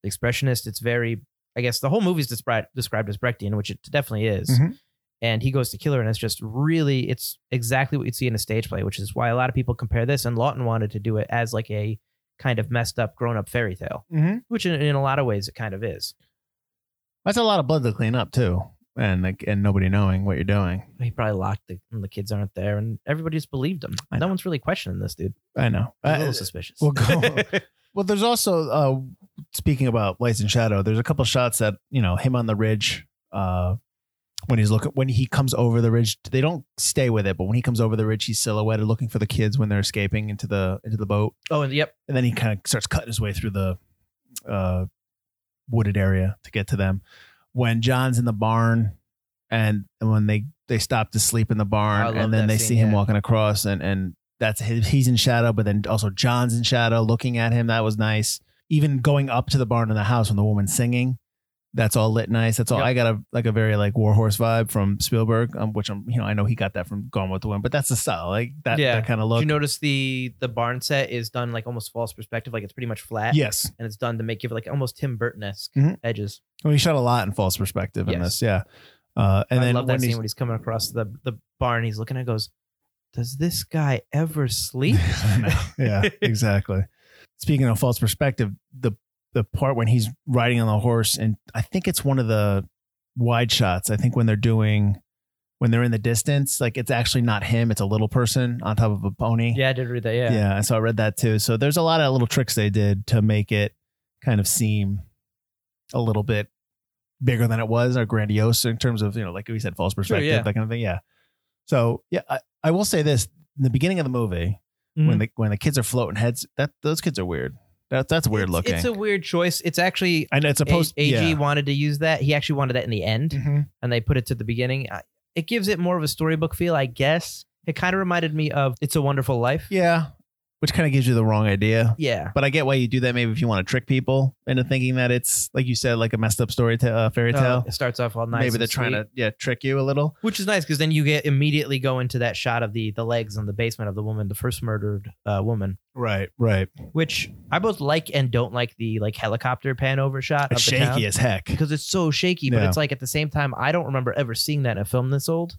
[0.06, 0.66] expressionist.
[0.68, 1.22] It's very,
[1.56, 4.78] I guess, the whole movie's described described as Brechtian, which it definitely is Mhm.
[5.20, 8.26] and he goes to kill her and it's just really it's exactly what you'd see
[8.26, 10.64] in a stage play which is why a lot of people compare this and laughton
[10.64, 11.98] wanted to do it as like a
[12.38, 14.38] kind of messed up grown-up fairy tale Mm-hmm.
[14.48, 16.14] which in, in a lot of ways it kind of is
[17.26, 18.62] That's a lot of blood to clean up too,
[18.96, 20.82] and like and nobody knowing what you're doing.
[21.00, 24.26] he probably locked the, and the kids aren't there and everybody just believed him no
[24.28, 25.94] one's really questioning this dude I know.
[26.02, 27.34] He's a little Uh, suspicious we'll go-
[27.94, 29.00] Well, there's also uh,
[29.52, 30.80] speaking about lights and shadow.
[30.80, 33.04] There's a couple shots that you know him on the ridge.
[33.32, 33.76] Uh,
[34.46, 37.36] when he's looking, when he comes over the ridge, they don't stay with it.
[37.36, 39.80] But when he comes over the ridge, he's silhouetted looking for the kids when they're
[39.80, 42.86] escaping into the into the boat, oh and yep and then he kind of starts
[42.86, 43.76] cutting his way through the
[44.48, 44.84] uh,
[45.68, 47.02] wooded area to get to them.
[47.52, 48.92] When John's in the barn,
[49.50, 52.76] and, when they they stop to sleep in the barn, and then they scene, see
[52.76, 52.94] him yeah.
[52.94, 57.02] walking across, and and that's his, he's in shadow, but then also John's in shadow
[57.02, 57.68] looking at him.
[57.68, 58.40] That was nice.
[58.68, 61.18] Even going up to the barn in the house when the woman's singing,
[61.74, 62.56] that's all lit nice.
[62.56, 62.78] That's all.
[62.78, 62.86] Yep.
[62.86, 66.18] I got a like a very like Warhorse vibe from Spielberg, um, which I'm you
[66.18, 68.28] know I know he got that from Gone with the Wind, but that's the style
[68.28, 68.96] like that Yeah.
[68.96, 69.40] that kind of Did look.
[69.42, 72.86] you notice the the barn set is done like almost false perspective like it's pretty
[72.88, 75.96] much flat yes, and it's done to make give it like almost tim burton-esque Mhm.
[76.02, 78.42] edges well, he shot a lot in false perspective in this.
[78.42, 78.62] Yeah,
[79.16, 81.34] uh, and i then love when that he's scene when he's coming across the the
[81.60, 82.50] barn he's looking at it, goes
[83.12, 84.96] does this guy ever sleep
[85.78, 86.82] yeah, exactly.
[87.38, 88.92] Speaking of false perspective, the
[89.32, 92.68] the part when he's riding on the horse, and I think it's one of the
[93.16, 93.90] wide shots.
[93.90, 94.96] I think when they're doing
[95.58, 98.76] when they're in the distance, like it's actually not him; it's a little person on
[98.76, 99.54] top of a pony.
[99.56, 100.14] Yeah, I did read that.
[100.14, 100.32] Yeah.
[100.32, 100.60] yeah.
[100.62, 101.38] So I read that too.
[101.38, 103.74] So there's a lot of little tricks they did to make it
[104.24, 105.00] kind of seem
[105.92, 106.48] a little bit
[107.22, 109.94] bigger than it was or grandiose in terms of you know, like we said, false
[109.94, 110.42] perspective, yeah.
[110.42, 110.80] that kind of thing.
[110.80, 111.00] Yeah.
[111.66, 114.60] So yeah, I, I will say this: in the beginning of the movie,
[114.98, 115.06] Mhm.
[115.08, 117.56] when the when the kids are floating heads, that those kids are weird.
[117.90, 118.74] That that's weird it's, looking.
[118.74, 119.60] It's a weird choice.
[119.62, 120.94] It's actually know it's supposed.
[120.96, 121.34] A- AG yeah.
[121.34, 122.20] wanted to use that.
[122.22, 123.68] He actually wanted that in the end, Mhm.
[123.82, 124.86] and they put it to the beginning.
[125.34, 127.44] It gives it more of a storybook feel, I guess.
[127.66, 130.06] It kind of reminded me of "It's a Wonderful Life." Yeah,
[130.60, 131.94] which kind of gives you the wrong idea.
[131.98, 132.30] Yeah.
[132.34, 133.14] But I get why you do that.
[133.14, 136.12] Maybe if you want to trick people into thinking that it's like you said, like
[136.12, 137.64] a messed up story, ta- uh, fairy Uh, tale.
[137.66, 138.42] it starts off all nice.
[138.42, 140.16] Maybe they're trying sweet, to yeah trick you a little.
[140.20, 143.04] which is nice because then you get immediately go into that shot of the the
[143.04, 145.78] legs on the basement of the woman, the first murdered uh, woman.
[145.94, 146.68] Right, right.
[146.92, 150.72] Which I both like and don't like the like helicopter pan over shot It's of
[150.72, 150.94] the town.
[150.94, 151.46] shaky as heck.
[151.46, 152.50] because it's so shaky.
[152.50, 152.68] But Yeah.
[152.68, 155.10] it's like at the same time, I don't remember ever seeing that in a film
[155.10, 155.56] this old.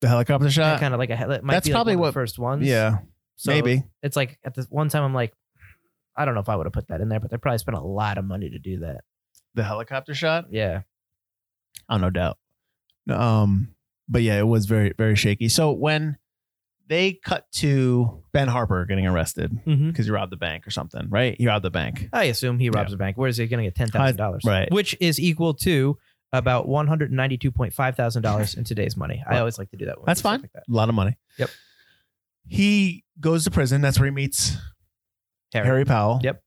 [0.00, 0.80] The helicopter shot.
[0.80, 2.66] kind of like a hel- might that's like probably one of what- the first ones.
[2.66, 2.98] yeah,
[3.36, 3.82] So maybe.
[4.02, 5.32] it's like at this one time I'm like,
[6.16, 7.76] I don't know if I would have put that in there, but they probably spent
[7.76, 9.02] a lot of money to do that.
[9.54, 10.46] The helicopter shot.
[10.50, 10.82] Yeah.
[11.88, 12.38] Oh, no doubt.
[13.10, 13.74] Um,
[14.08, 15.48] but yeah, it was very, very shaky.
[15.48, 16.18] So when
[16.88, 19.88] they cut to Ben Harper getting arrested Mm-hmm.
[19.88, 21.34] because he robbed the bank or something, right?
[21.38, 22.08] He robbed the bank.
[22.12, 23.16] I assume he robs a bank.
[23.16, 24.42] Where is he going to get ten thousand dollars?
[24.44, 24.70] Right.
[24.70, 25.96] Which is equal to
[26.32, 29.22] about one hundred ninety-two point five thousand dollars in today's money.
[29.26, 29.96] I always like to do that.
[30.06, 30.42] That's fine.
[30.42, 30.64] Like that.
[30.68, 31.16] A lot of money.
[31.38, 31.50] Yep.
[32.46, 33.80] He goes to prison.
[33.80, 34.56] That's where he meets
[35.52, 35.66] Harry.
[35.66, 36.20] Harry, Powell.
[36.22, 36.42] Yep.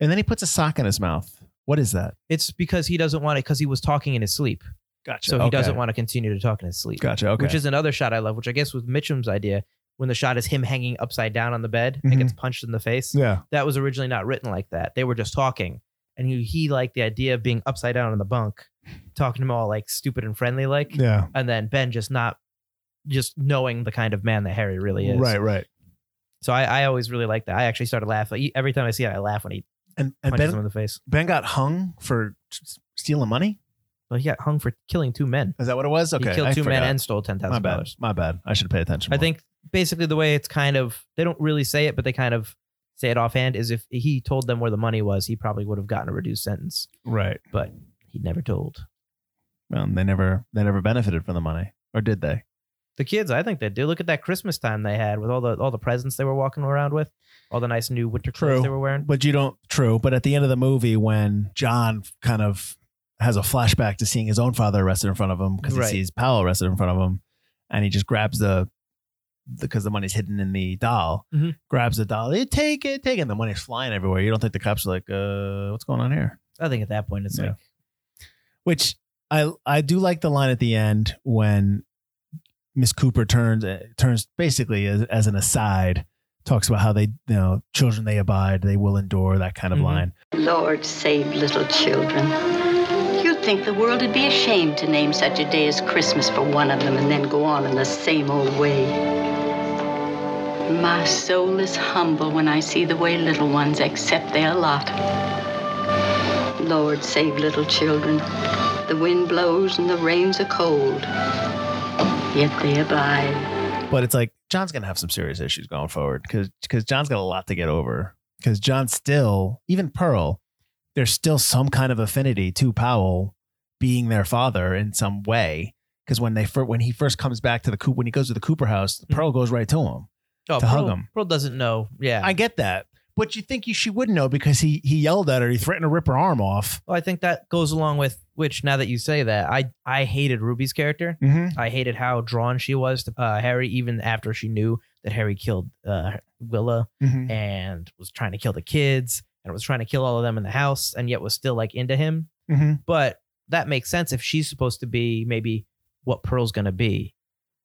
[0.00, 1.42] And then he puts a sock in his mouth.
[1.66, 2.14] What is that?
[2.28, 4.62] It's because he doesn't want it because he was talking in his sleep,
[5.04, 5.30] Gotcha.
[5.30, 5.50] so he Okay.
[5.56, 7.00] doesn't want to continue to talk in his sleep.
[7.00, 7.28] Gotcha.
[7.30, 7.44] Okay.
[7.44, 9.62] Which is another shot I love, which I guess was Mitchum's idea.
[9.98, 12.18] When the shot is him hanging upside down on the bed and Mhm.
[12.18, 13.14] gets punched in the face.
[13.14, 13.42] yeah.
[13.50, 14.94] that was originally not written like that.
[14.94, 15.80] They were just talking,
[16.16, 18.64] and he, he liked the idea of being upside down on the bunk,
[19.14, 21.26] talking to him all like stupid and friendly, like, Yeah.
[21.34, 22.38] and then Ben just not,
[23.06, 25.18] just knowing the kind of man that Harry really is.
[25.18, 25.40] Right.
[25.40, 25.66] Right.
[26.42, 27.56] So I, I always really like that.
[27.56, 29.08] I actually started laughing every time I see it.
[29.08, 29.64] I laugh when he
[29.96, 31.00] And and punches Ben him in the face.
[31.06, 32.34] Ben got hung for
[32.96, 33.60] stealing money.
[34.10, 35.54] Well, he got hung for killing two men.
[35.58, 36.12] Is that what it was?
[36.12, 36.30] Okay.
[36.30, 37.62] he killed I two men and stole ten my bad.
[37.62, 37.96] dollars.
[38.00, 38.40] My bad.
[38.44, 39.12] I should pay attention.
[39.12, 39.20] I more.
[39.20, 42.34] think basically the way it's kind of they don't really say it, but they kind
[42.34, 42.56] of
[42.96, 45.78] say it offhand, is if he told them where the money was, he probably would
[45.78, 46.88] have gotten a reduced sentence.
[47.04, 47.40] Right.
[47.52, 47.72] But
[48.08, 48.86] he never told.
[49.70, 52.42] Well, they never they never benefited from the money, or did they?
[53.00, 53.86] The kids, I think they do.
[53.86, 56.34] Look at that Christmas time they had with all the all the presents they were
[56.34, 57.10] walking around with,
[57.50, 58.62] all the nice new winter clothes True.
[58.62, 59.04] they were wearing.
[59.04, 59.56] But you don't.
[59.70, 59.98] True.
[59.98, 62.76] But at the end of the movie, when John kind of
[63.18, 65.86] has a flashback to seeing his own father arrested in front of him because Right.
[65.90, 67.22] he sees Powell arrested in front of him,
[67.70, 68.68] and he just grabs the
[69.58, 71.56] because the money's hidden in the doll, Mhm.
[71.70, 72.28] grabs the doll.
[72.28, 73.22] They take it, take it.
[73.22, 74.20] And the money's flying everywhere.
[74.20, 76.38] You don't think the cops are like, uh, what's going on here?
[76.60, 77.46] I think at that point it's Yeah.
[77.46, 77.56] like
[78.64, 78.96] Which
[79.30, 81.84] I I do like the line at the end when
[82.74, 86.04] Miss Cooper turns uh, turns basically as, as an aside
[86.44, 89.80] talks about how they you know children they abide they will endure that kind of
[89.80, 89.84] Mhm.
[89.84, 90.12] line.
[90.34, 92.26] Lord save little children.
[93.24, 96.42] You'd think the world would be ashamed to name such a day as Christmas for
[96.42, 98.86] one of them and then go on in the same old way.
[100.80, 104.88] My soul is humble when I see the way little ones accept their lot.
[106.60, 108.18] Lord save little children.
[108.88, 111.02] The wind blows and the rains are cold,
[112.36, 113.88] yet they abide.
[113.90, 117.18] But it's like John's gonna have some serious issues going forward because because John's got
[117.18, 120.40] a lot to get over because John still even Pearl
[120.94, 123.34] there's still some kind of affinity to Powell
[123.78, 127.62] being their father in some way because when they fir- when he first comes back
[127.62, 129.14] to the coop when he goes to the Cooper house mm-hmm.
[129.14, 130.08] Pearl goes right to him.
[130.48, 131.08] oh, To hug him.
[131.14, 131.88] Pearl doesn't know.
[132.00, 132.20] Yeah.
[132.22, 132.86] I get that.
[133.20, 135.88] But you think she wouldn't know because he he yelled at her, he threatened to
[135.88, 136.80] rip her arm off.
[136.86, 140.04] well, I think that goes along with which now that you say that, I I
[140.04, 141.18] hated Ruby's character.
[141.22, 141.58] Mm-hmm.
[141.58, 145.34] I hated how drawn she was to uh, Harry, even after she knew that Harry
[145.34, 147.30] killed uh, Willa Mm-hmm.
[147.30, 150.38] and was trying to kill the kids and was trying to kill all of them
[150.38, 152.28] in the house, and yet was still like into him.
[152.50, 152.72] Mm-hmm.
[152.86, 155.66] But that makes sense if she's supposed to be maybe
[156.04, 157.14] what Pearl's going to be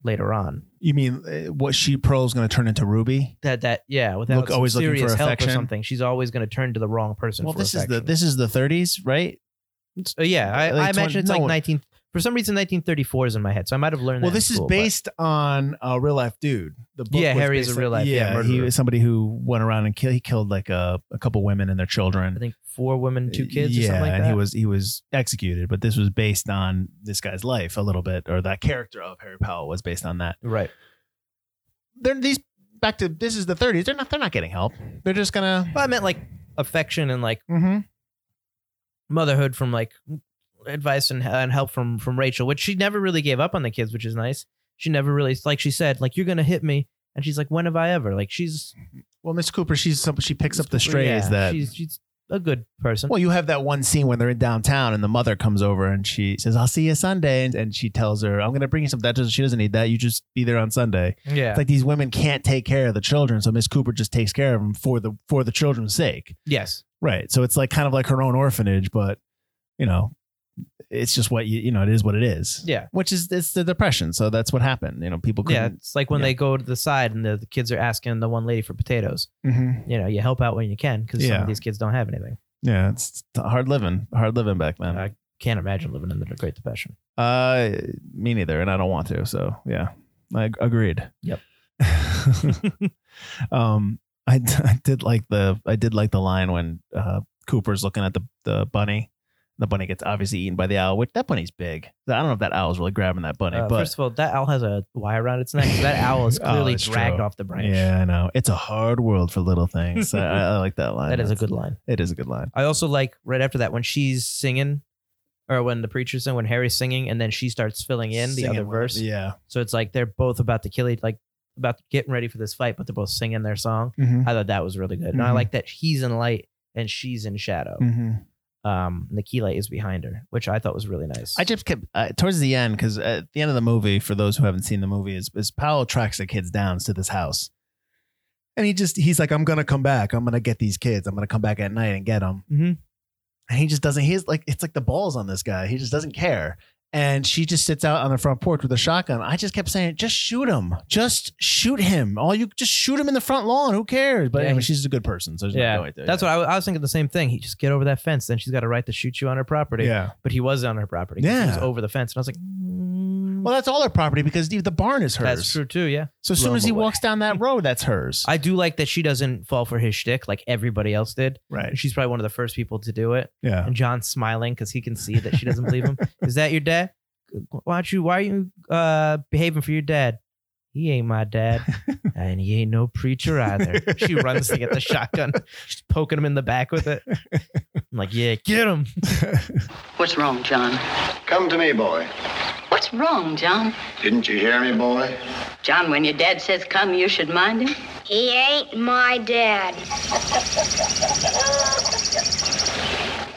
[0.04, 0.64] later on.
[0.80, 3.38] You mean uh, what she Pearl's going to turn into Ruby?
[3.42, 5.50] That that yeah, without Look- some always looking for serious help affection.
[5.50, 7.46] or something, she's always going to turn to the wrong person.
[7.46, 9.40] Well, for this is the this is the 30s, right?
[10.20, 11.48] Uh, yeah, I, like I imagine 20 it's like no.
[11.48, 11.82] 19.
[12.16, 14.22] For some reason, 1934 is in my head, so I might have learned.
[14.24, 16.74] Well, that in this is school, but- based on a real life dude.
[16.96, 18.08] The book Yeah, was Harry is based a real life.
[18.08, 18.64] yeah, Yeah, he murderer.
[18.64, 20.14] was somebody who went around and killed.
[20.14, 22.38] He killed like a, a couple women and their children.
[22.38, 24.28] I think four women, two kids, Yeah, or something like and that.
[24.30, 25.68] he was he was executed.
[25.68, 29.18] But this was based on this guy's life a little bit, or that character of
[29.20, 30.38] Harry Powell was based on that.
[30.42, 30.72] right.
[32.00, 32.40] They're these
[32.80, 33.84] back to this is the 30s.
[33.84, 34.72] They're not they're not getting help.
[35.04, 35.70] They're just gonna.
[35.74, 36.20] But I meant like
[36.58, 37.80] affection and like Mm-hmm.
[39.10, 39.92] motherhood from like
[40.68, 43.72] advice and, and help from from Rachel, which she never really gave up on the
[43.72, 44.46] kids, which is nice.
[44.78, 47.66] She never really like she said like you're gonna hit me, and she's like when
[47.66, 48.74] have I ever like she's
[49.24, 51.54] Well, Miss Cooper, she's some, she picks up the strays yeah, that.
[51.54, 52.00] she's she's
[52.30, 53.08] a good person.
[53.08, 55.86] well, you have that one scene when they're in downtown and the mother comes over
[55.86, 58.68] and she says, "I'll see you Sunday," and, and she tells her, "I'm going to
[58.68, 59.92] bring you something." That doesn't, she doesn't need that.
[59.92, 61.16] You just be there on Sunday.
[61.26, 64.12] yeah, It's like these women can't take care of the children, so Miss Cooper just
[64.12, 66.36] takes care of them for the for the children's sake.
[66.48, 67.32] yes, Right.
[67.32, 69.20] So it's like kind of like her own orphanage, but
[69.78, 70.16] you know,
[70.90, 72.64] it's just what you you know, it is what it is.
[72.66, 72.88] yeah.
[72.92, 74.14] Which is it's the depression.
[74.14, 75.04] So that's what happened.
[75.04, 75.78] You know, people Yeah, couldn't.
[75.78, 76.28] it's like when yeah.
[76.28, 78.74] they go to the side and the, the kids are asking the one lady for
[78.74, 79.28] potatoes.
[79.46, 79.90] Mhm.
[79.90, 81.42] You know, you help out when you can because some Yeah.
[81.42, 82.38] of these kids don't have anything.
[82.62, 84.98] Yeah, it's hard living, hard living back then.
[84.98, 86.96] I can't imagine living in the Great Depression.
[87.18, 87.72] Uh,
[88.14, 89.26] me neither, and I don't want to.
[89.26, 89.90] So yeah,
[90.34, 91.08] I ag- agreed.
[91.24, 91.40] Yep.
[93.52, 97.84] um, I, d- I did like the I did like the line when uh, Cooper's
[97.84, 99.12] looking at the the bunny.
[99.58, 100.98] The bunny gets obviously eaten by the owl.
[100.98, 101.90] Which that bunny's big.
[102.10, 104.10] I don't know if that owl's really grabbing that bunny, Uh, but first of all,
[104.10, 105.66] that owl has a wire around its neck.
[105.82, 107.24] That owl is Oh, clearly dragged true.
[107.26, 107.74] off the branch.
[107.74, 110.14] yeah, I know it's a hard world for little things.
[110.14, 111.12] I, I like that line.
[111.12, 111.78] that is a good line.
[111.88, 112.52] It is a good line.
[112.54, 114.82] I also like right after that when she's singing,
[115.48, 118.36] or when the preacher's singing, when Harry's singing, and then she starts filling in the
[118.42, 118.98] Singing other with- verse.
[119.00, 119.34] Yeah.
[119.48, 121.18] So it's like they're both about to kill each, like
[121.58, 123.94] about getting ready for this fight, but they're both singing their song.
[123.98, 124.28] Mm-hmm.
[124.28, 125.36] I thought that was really good, and I Mhm.
[125.36, 127.78] like that he's in light and she's in shadow.
[127.82, 128.12] Mm-hmm.
[128.66, 131.36] Um, and the key light is behind her, which I thought was really nice.
[131.38, 134.16] I just kept uh, towards the end because at the end of the movie, for
[134.16, 137.10] those who haven't seen the movie, is, is Powell tracks the kids down to this
[137.10, 137.52] house,
[138.58, 140.14] and he just he's like, "I'm gonna come back.
[140.14, 141.06] I'm gonna get these kids.
[141.06, 142.78] I'm gonna come back at night and get them." Mhm.
[143.52, 144.04] And he just doesn't.
[144.04, 145.68] He's like, it's like the balls on this guy.
[145.68, 146.58] He just doesn't care.
[146.96, 149.20] And she just sits out on the front porch with a shotgun.
[149.22, 150.74] I just kept saying, just shoot him.
[150.88, 152.18] Just shoot him.
[152.18, 153.74] All you just shoot him in the front lawn.
[153.74, 154.30] Who cares?
[154.30, 156.06] But Yeah, anyway, she's a good person, so there's yeah, no right there.
[156.06, 156.82] that's what I, was- I was thinking.
[156.82, 157.28] The same thing.
[157.28, 159.36] He just get over that fence, then she's got a right to shoot you on
[159.36, 159.84] her property.
[159.84, 160.12] Yeah.
[160.24, 161.22] but he was on her property.
[161.22, 162.85] 'cause he was over the fence, and I was like, mm,
[163.46, 165.26] Well, that's all her property because the the barn is hers.
[165.38, 165.84] that's true too.
[165.86, 166.08] Yeah.
[166.24, 166.82] So as Blow soon as him he away.
[166.82, 168.26] walks down that road, that's hers.
[168.28, 171.40] I do like that she doesn't fall for his shtick like everybody else did.
[171.50, 171.78] right.
[171.78, 173.30] She's probably one of the first people to do it.
[173.44, 173.66] Yeah.
[173.66, 175.98] And John's smiling because he can see that she doesn't believe him.
[176.24, 176.92] Is that your dad?
[177.64, 178.02] Why don't you?
[178.04, 180.20] Why are you uh, behaving for your dad?
[180.76, 181.62] He ain't my dad.
[182.18, 183.82] And he ain't no preacher either.
[183.98, 185.34] she runs to get the shotgun.
[185.68, 187.04] She's poking him in the back with it.
[187.06, 188.86] I'm like, yeah, get him.
[189.98, 190.80] What's wrong, John?
[191.26, 192.08] Come to me, boy.
[192.70, 193.74] What's wrong, John?
[194.02, 195.14] Didn't you hear me, boy?
[195.62, 197.76] John, when your dad says come, you should mind him.
[198.06, 199.76] He ain't my dad.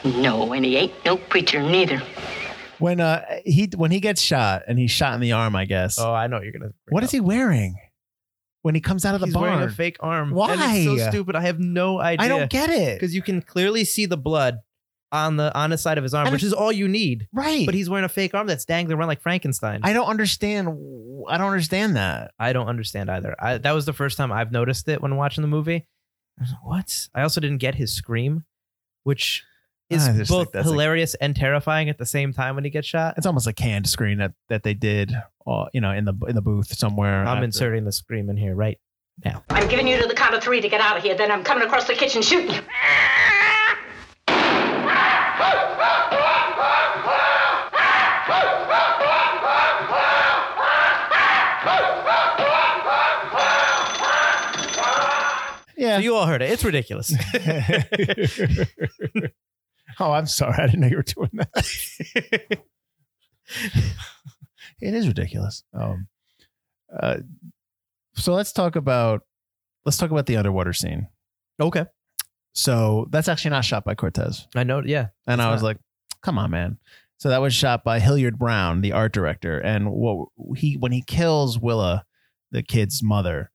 [0.05, 2.01] No, and he ain't no preacher neither.
[2.79, 5.99] When uh he when he gets shot and he's shot in the arm, I guess.
[5.99, 6.71] Oh, I know what you're gonna.
[6.89, 7.75] what is he wearing
[8.61, 9.51] when he comes out of the He's barn?
[9.53, 10.31] wearing a fake arm.
[10.31, 10.53] Why?
[10.53, 11.35] And it's so stupid.
[11.35, 12.25] I have no idea.
[12.25, 12.95] I don't get it.
[12.99, 14.57] because you can clearly see the blood
[15.11, 17.27] on the on the side of his arm, And which is all you need.
[17.33, 17.65] Right.
[17.65, 19.79] But he's wearing a fake arm that's dangling around like Frankenstein.
[19.83, 20.67] I don't understand.
[21.27, 22.31] I don't understand that.
[22.39, 23.35] I don't understand either.
[23.39, 25.85] I, that was the first time I've noticed it when watching the movie.
[26.39, 27.07] I was like, what?
[27.15, 28.45] I also didn't get his scream,
[29.03, 29.43] which
[29.89, 32.63] is I just both think that's like- hilarious and terrifying at the same time when
[32.63, 33.15] he gets shot.
[33.17, 35.13] It's almost a canned screen that that they did,
[35.47, 37.21] uh, you know, in the in the booth somewhere.
[37.21, 37.43] I'm after.
[37.45, 38.79] inserting the scream in here right
[39.25, 39.43] now.
[39.49, 41.15] I'm giving you to the count of three to get out of here.
[41.15, 42.61] Then I'm coming across the kitchen shooting you.
[55.77, 55.95] Yeah.
[55.97, 56.51] So you all heard it.
[56.51, 57.09] It's ridiculous.
[59.99, 60.55] oh, I'm sorry.
[60.57, 61.49] I didn't know you were doing that.
[64.81, 65.63] it is ridiculous.
[65.73, 66.07] Um,
[66.97, 67.17] uh,
[68.15, 69.21] so let's talk about
[69.85, 71.07] let's talk about the underwater scene.
[71.61, 71.85] okay.
[72.53, 74.81] So that's actually not shot by Cortez, I know.
[74.83, 75.07] Yeah.
[75.27, 75.67] and I was not.
[75.67, 75.77] like,
[76.23, 76.77] "Come on, man."
[77.17, 81.03] So that was shot by Hilliard Brown, the art director, and what he when he
[81.05, 82.05] kills Willa,
[82.51, 83.51] the kid's mother.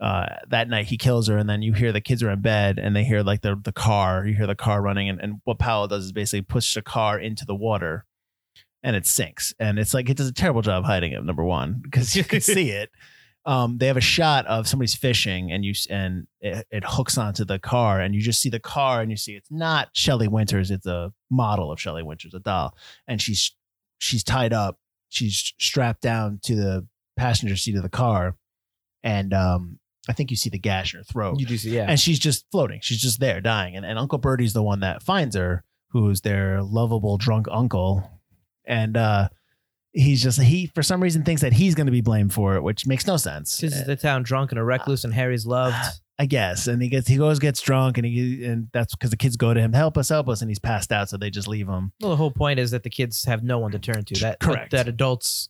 [0.00, 2.78] Uh, that night he kills her, and then you hear the kids are in bed,
[2.78, 4.26] and they hear like the the car.
[4.26, 7.18] You hear the car running, and, and what Powell does is basically push the car
[7.18, 8.06] into the water,
[8.82, 9.52] and it sinks.
[9.58, 11.22] And it's like it does a terrible job hiding it.
[11.22, 12.90] Number one, because you can see it.
[13.46, 17.42] Um, they have a shot of somebody's fishing, and you and it, it hooks onto
[17.46, 20.70] the car, and you just see the car, and you see it's not Shelley Winters,
[20.70, 22.76] it's a model of Shelley Winters, a doll,
[23.08, 23.56] and she's
[23.96, 26.86] she's tied up, she's strapped down to the
[27.16, 28.36] passenger seat of the car,
[29.02, 31.70] and um, I think you see the gash in her throat, You do see.
[31.76, 31.86] Yeah.
[31.88, 35.02] and she's just floating, she's just there dying, and, and Uncle Birdie's the one that
[35.02, 38.08] finds her, who's their lovable drunk uncle,
[38.64, 39.28] and uh,
[39.92, 42.62] he's just he for some reason thinks that he's going to be blamed for it,
[42.62, 43.58] which makes no sense.
[43.58, 45.76] This is the town drunk and a recluse, and Harry's loved.
[46.20, 46.66] I guess.
[46.66, 49.54] And he gets he goes gets drunk and he and that's because the kids go
[49.54, 51.92] to him, help us, help us, and he's passed out, so they just leave him.
[51.98, 54.20] Well, the whole point is that the kids have no one to turn to.
[54.20, 54.70] That Correct.
[54.72, 55.48] That adults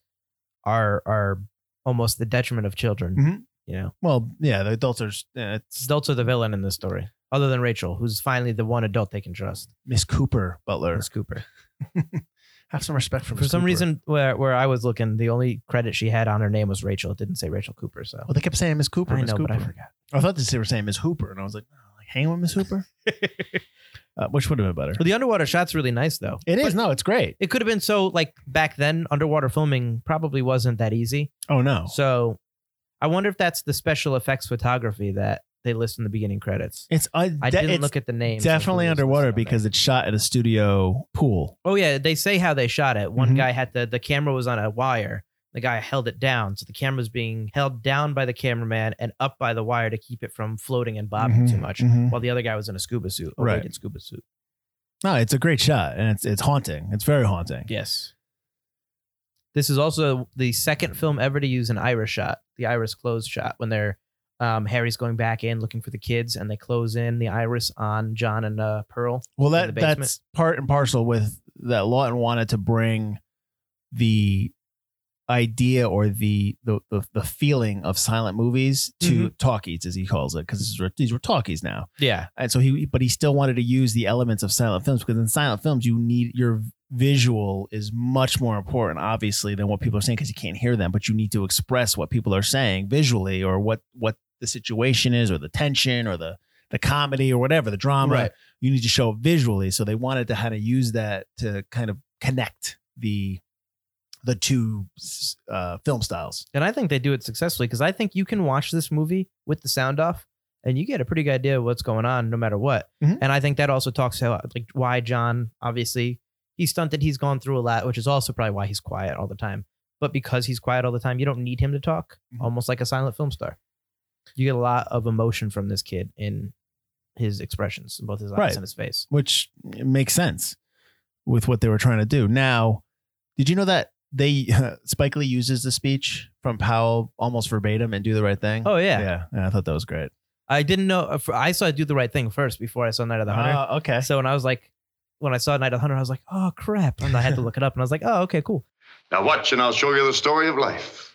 [0.63, 1.41] are are
[1.85, 3.17] almost the detriment of children.
[3.17, 3.43] Mhm.
[3.71, 6.75] You know, Well, yeah, the adults are uh, it's adults are the villain in this
[6.75, 9.69] story, other than Rachel, who's finally the one adult they can trust.
[9.87, 10.97] Miss Cooper Butler.
[10.97, 11.45] Miss Cooper.
[12.69, 13.67] Have some respect for For Miss some Cooper.
[13.67, 16.83] reason, where where I was looking, the only credit she had on her name was
[16.85, 17.11] Rachel.
[17.13, 18.05] It didn't say Rachel Cooper.
[18.05, 19.15] So Well, they kept saying Miss Cooper.
[19.15, 19.55] I Miss know, Cooper.
[19.55, 19.87] but I forgot.
[20.13, 22.41] I thought they were saying Miss Hooper, and I was like, oh, like hanging with
[22.41, 22.87] Miss Hooper,
[24.17, 24.95] uh, which would have been better.
[24.97, 26.39] But the underwater shot's really nice, though.
[26.47, 27.37] It is no, it's great.
[27.41, 29.07] It could have been so like back then.
[29.11, 31.31] Underwater filming probably wasn't that easy.
[31.49, 32.39] Oh no, So
[33.01, 36.87] I wonder if that's the special effects photography that they list in the beginning credits.
[36.91, 38.43] it's uh, I didn't it's look at the names.
[38.45, 39.45] definitely of who was underwater listed on there.
[39.45, 41.59] because it's shot at a studio pool.
[41.65, 43.13] Oh yeah, they say how they shot it.
[43.13, 43.37] One Mhm.
[43.37, 45.23] guy had the the camera was on a wire.
[45.53, 48.95] The guy held it down, so the camera was being held down by the cameraman
[49.01, 51.81] and up by the wire to keep it from floating and bobbing Mhm, too much.
[51.81, 52.11] mhm.
[52.11, 53.57] While the other guy was in a scuba suit, a Right.
[53.57, 54.23] weighted scuba suit.
[55.03, 56.91] No, it's a great shot, and it's it's haunting.
[56.93, 57.65] It's very haunting.
[57.69, 58.15] Yes.
[59.55, 63.27] This is also the second film ever to use an iris shot, the iris close
[63.27, 63.99] shot, when they're
[64.41, 67.71] um, Harry's going back in looking for the kids, and they close in the iris
[67.77, 69.23] on John and uh, Pearl.
[69.37, 71.83] Well, that that's part and parcel with that.
[71.83, 73.19] Laughton wanted to bring
[73.93, 74.51] the
[75.29, 80.35] idea or the the the, the feeling of silent movies to talkies, as he calls
[80.35, 81.89] it, because these were talkies now.
[81.99, 85.01] Yeah, And so he, but he still wanted to use the elements of silent films
[85.01, 89.81] because in silent films you need your visual is much more important, obviously, than what
[89.81, 90.91] people are saying because you can't hear them.
[90.91, 95.15] But you need to express what people are saying visually or what what the situation
[95.15, 96.37] is or the tension or the
[96.71, 98.15] the comedy or whatever the drama.
[98.15, 98.33] Right.
[98.61, 99.71] You need to show it visually.
[99.71, 103.41] So they wanted to kind of use that to kind of connect the
[104.23, 104.87] the two
[105.51, 106.47] uh, film styles.
[106.53, 109.31] and I think they do it successfully because I think you can watch this movie
[109.47, 110.27] with the sound off,
[110.63, 112.91] and you get a pretty good idea of what's going on, no matter what.
[113.03, 113.17] Mhm.
[113.23, 116.21] And I think that also talks about like why John obviously
[116.61, 119.27] he's stunted, he's gone through a lot, which is also probably why he's quiet all
[119.27, 119.65] the time.
[119.99, 122.41] But because he's quiet all the time, you don't need him to talk, Mhm.
[122.45, 123.59] almost like a silent film star.
[124.37, 126.53] You get a lot of emotion from this kid in
[127.17, 128.53] his expressions, in both his eyes Right.
[128.55, 129.07] and his face.
[129.09, 130.57] which makes sense
[131.27, 132.29] with what they were trying to do.
[132.29, 132.83] Now,
[133.39, 134.47] did you know that they
[134.85, 138.65] Spike Lee uses the speech from Powell almost verbatim and do the right thing?
[138.67, 139.01] Oh yeah.
[139.01, 139.47] yeah, yeah.
[139.47, 140.11] I thought that was great.
[140.49, 141.03] I didn't know.
[141.03, 143.53] uh, I saw Do the Right Thing first before I saw Night of the Hunter.
[143.57, 144.01] Uh, okay.
[144.01, 144.69] So when I was like,
[145.21, 147.37] when I saw Night of the Hunter, I was like, oh crap, and I had
[147.37, 148.65] to look it up, and I was like, oh okay, cool.
[149.13, 151.15] Now watch and I'll show you the story of life.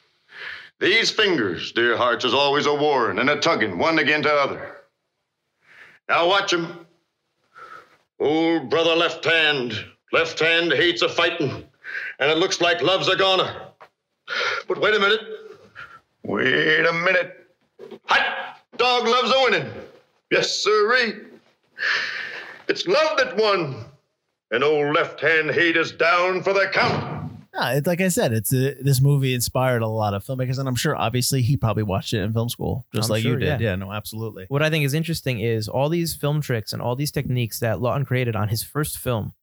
[0.79, 4.75] These fingers, dear hearts, is always a warring and a tugging one against the other.
[6.09, 6.85] Now watch 'em.
[8.19, 9.73] Old brother left hand,
[10.11, 11.65] left hand hates a fighting,
[12.19, 13.53] and it looks like love's a goner.
[14.67, 15.21] But wait a minute.
[16.23, 17.47] Wait a minute.
[18.05, 19.71] Hot dog loves a winning.
[20.31, 21.21] Yes, sirree.
[22.67, 23.85] It's love that won.
[24.51, 27.31] And old left hand hate is down for the count.
[27.53, 30.67] Yeah, it's like I said, it's a, this movie inspired a lot of filmmakers, and
[30.67, 33.61] I'm sure obviously he probably watched it in film school, just I'm like you did.
[33.61, 33.69] yeah.
[33.71, 33.75] Yeah.
[33.75, 34.45] no, absolutely.
[34.49, 37.77] What I think is interesting is all these film tricks and all these techniques that
[37.77, 39.33] Laughton created on his first film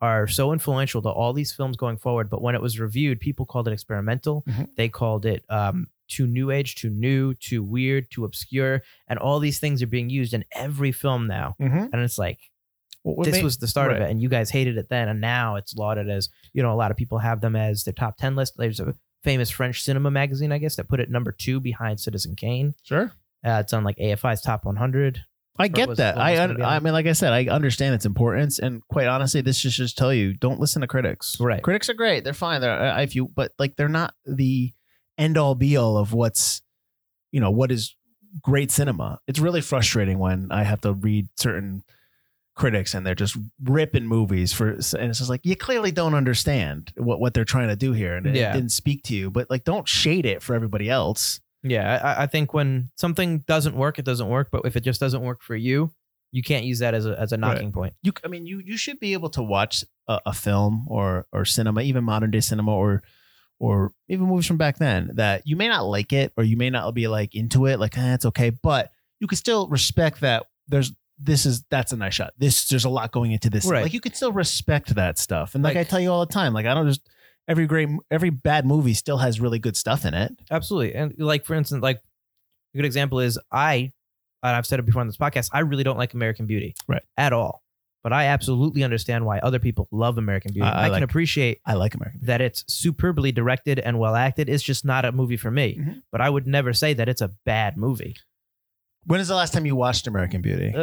[0.00, 2.30] are so influential to all these films going forward.
[2.30, 4.42] But when it was reviewed, people called it experimental.
[4.48, 4.68] Mhm.
[4.76, 9.38] They called it um, too new age, too new, too weird, too obscure, and all
[9.38, 11.56] these things are being used in every film now.
[11.60, 11.86] Mm-hmm.
[11.92, 12.38] And it's like
[13.22, 15.74] this was the start of it, and you guys hated it then, and now it's
[15.74, 18.54] lauded as you know a lot of people have them as their top ten list.
[18.56, 22.36] There's a famous French cinema magazine, I guess, that put it number two behind Citizen
[22.36, 22.74] Kane.
[22.82, 23.12] Sure.
[23.44, 25.24] Uh, it's on like AFI's top 100.
[25.58, 26.16] I get that.
[26.16, 29.42] what I un- I mean, like I said, I understand its importance, and quite honestly,
[29.42, 31.36] this should just tell you: don't listen to critics.
[31.38, 31.62] Right.
[31.62, 32.62] Critics are great; they're fine.
[32.62, 34.72] They're uh, if you, but like they're not the
[35.18, 36.62] end all be all of what's,
[37.30, 37.94] you know, what is
[38.40, 39.18] great cinema.
[39.26, 41.82] It's really frustrating when I have to read certain
[42.60, 44.78] critics and they're just ripping movies for, and
[45.10, 48.26] it's just like you clearly don't understand what what they're trying to do here, and
[48.26, 48.52] it Yeah.
[48.52, 49.30] didn't speak to you.
[49.30, 51.40] But like, don't shade it for everybody else.
[51.62, 54.48] Yeah, I, I think when something doesn't work, it doesn't work.
[54.50, 55.90] But if it just doesn't work for you,
[56.32, 57.94] you can't use that as a as a knocking point.
[58.02, 61.44] you i mean you you should be able to watch a, a film or or
[61.44, 63.02] cinema even modern day cinema or
[63.58, 66.70] or even movies from back then that you may not like it or you may
[66.70, 70.46] not be like into it like eh, it's okay but you can still respect that
[70.68, 70.92] there's
[71.22, 73.82] this is that's a nice shot this there's a lot going into this Right.
[73.82, 76.32] like you can still respect that stuff and like, Like- i tell you all the
[76.32, 77.06] time like i don't just
[77.48, 80.94] every great every bad movie still has really good stuff in it Absolutely.
[80.94, 81.98] And like for instance, like
[82.74, 83.90] a good example is I,
[84.42, 87.02] and I've said it before on this podcast, I really don't like American Beauty, Right.
[87.16, 87.62] at all.
[88.04, 90.66] But I absolutely understand why other people love American Beauty.
[90.68, 94.14] I- I I, like- can appreciate i like american that it's superbly directed and well
[94.14, 94.48] acted.
[94.48, 95.76] It's just not a movie for me.
[95.78, 96.02] Mhm.
[96.12, 98.16] But I would never say that it's a bad movie.
[99.06, 100.80] When is the last time you watched american beauty Uh,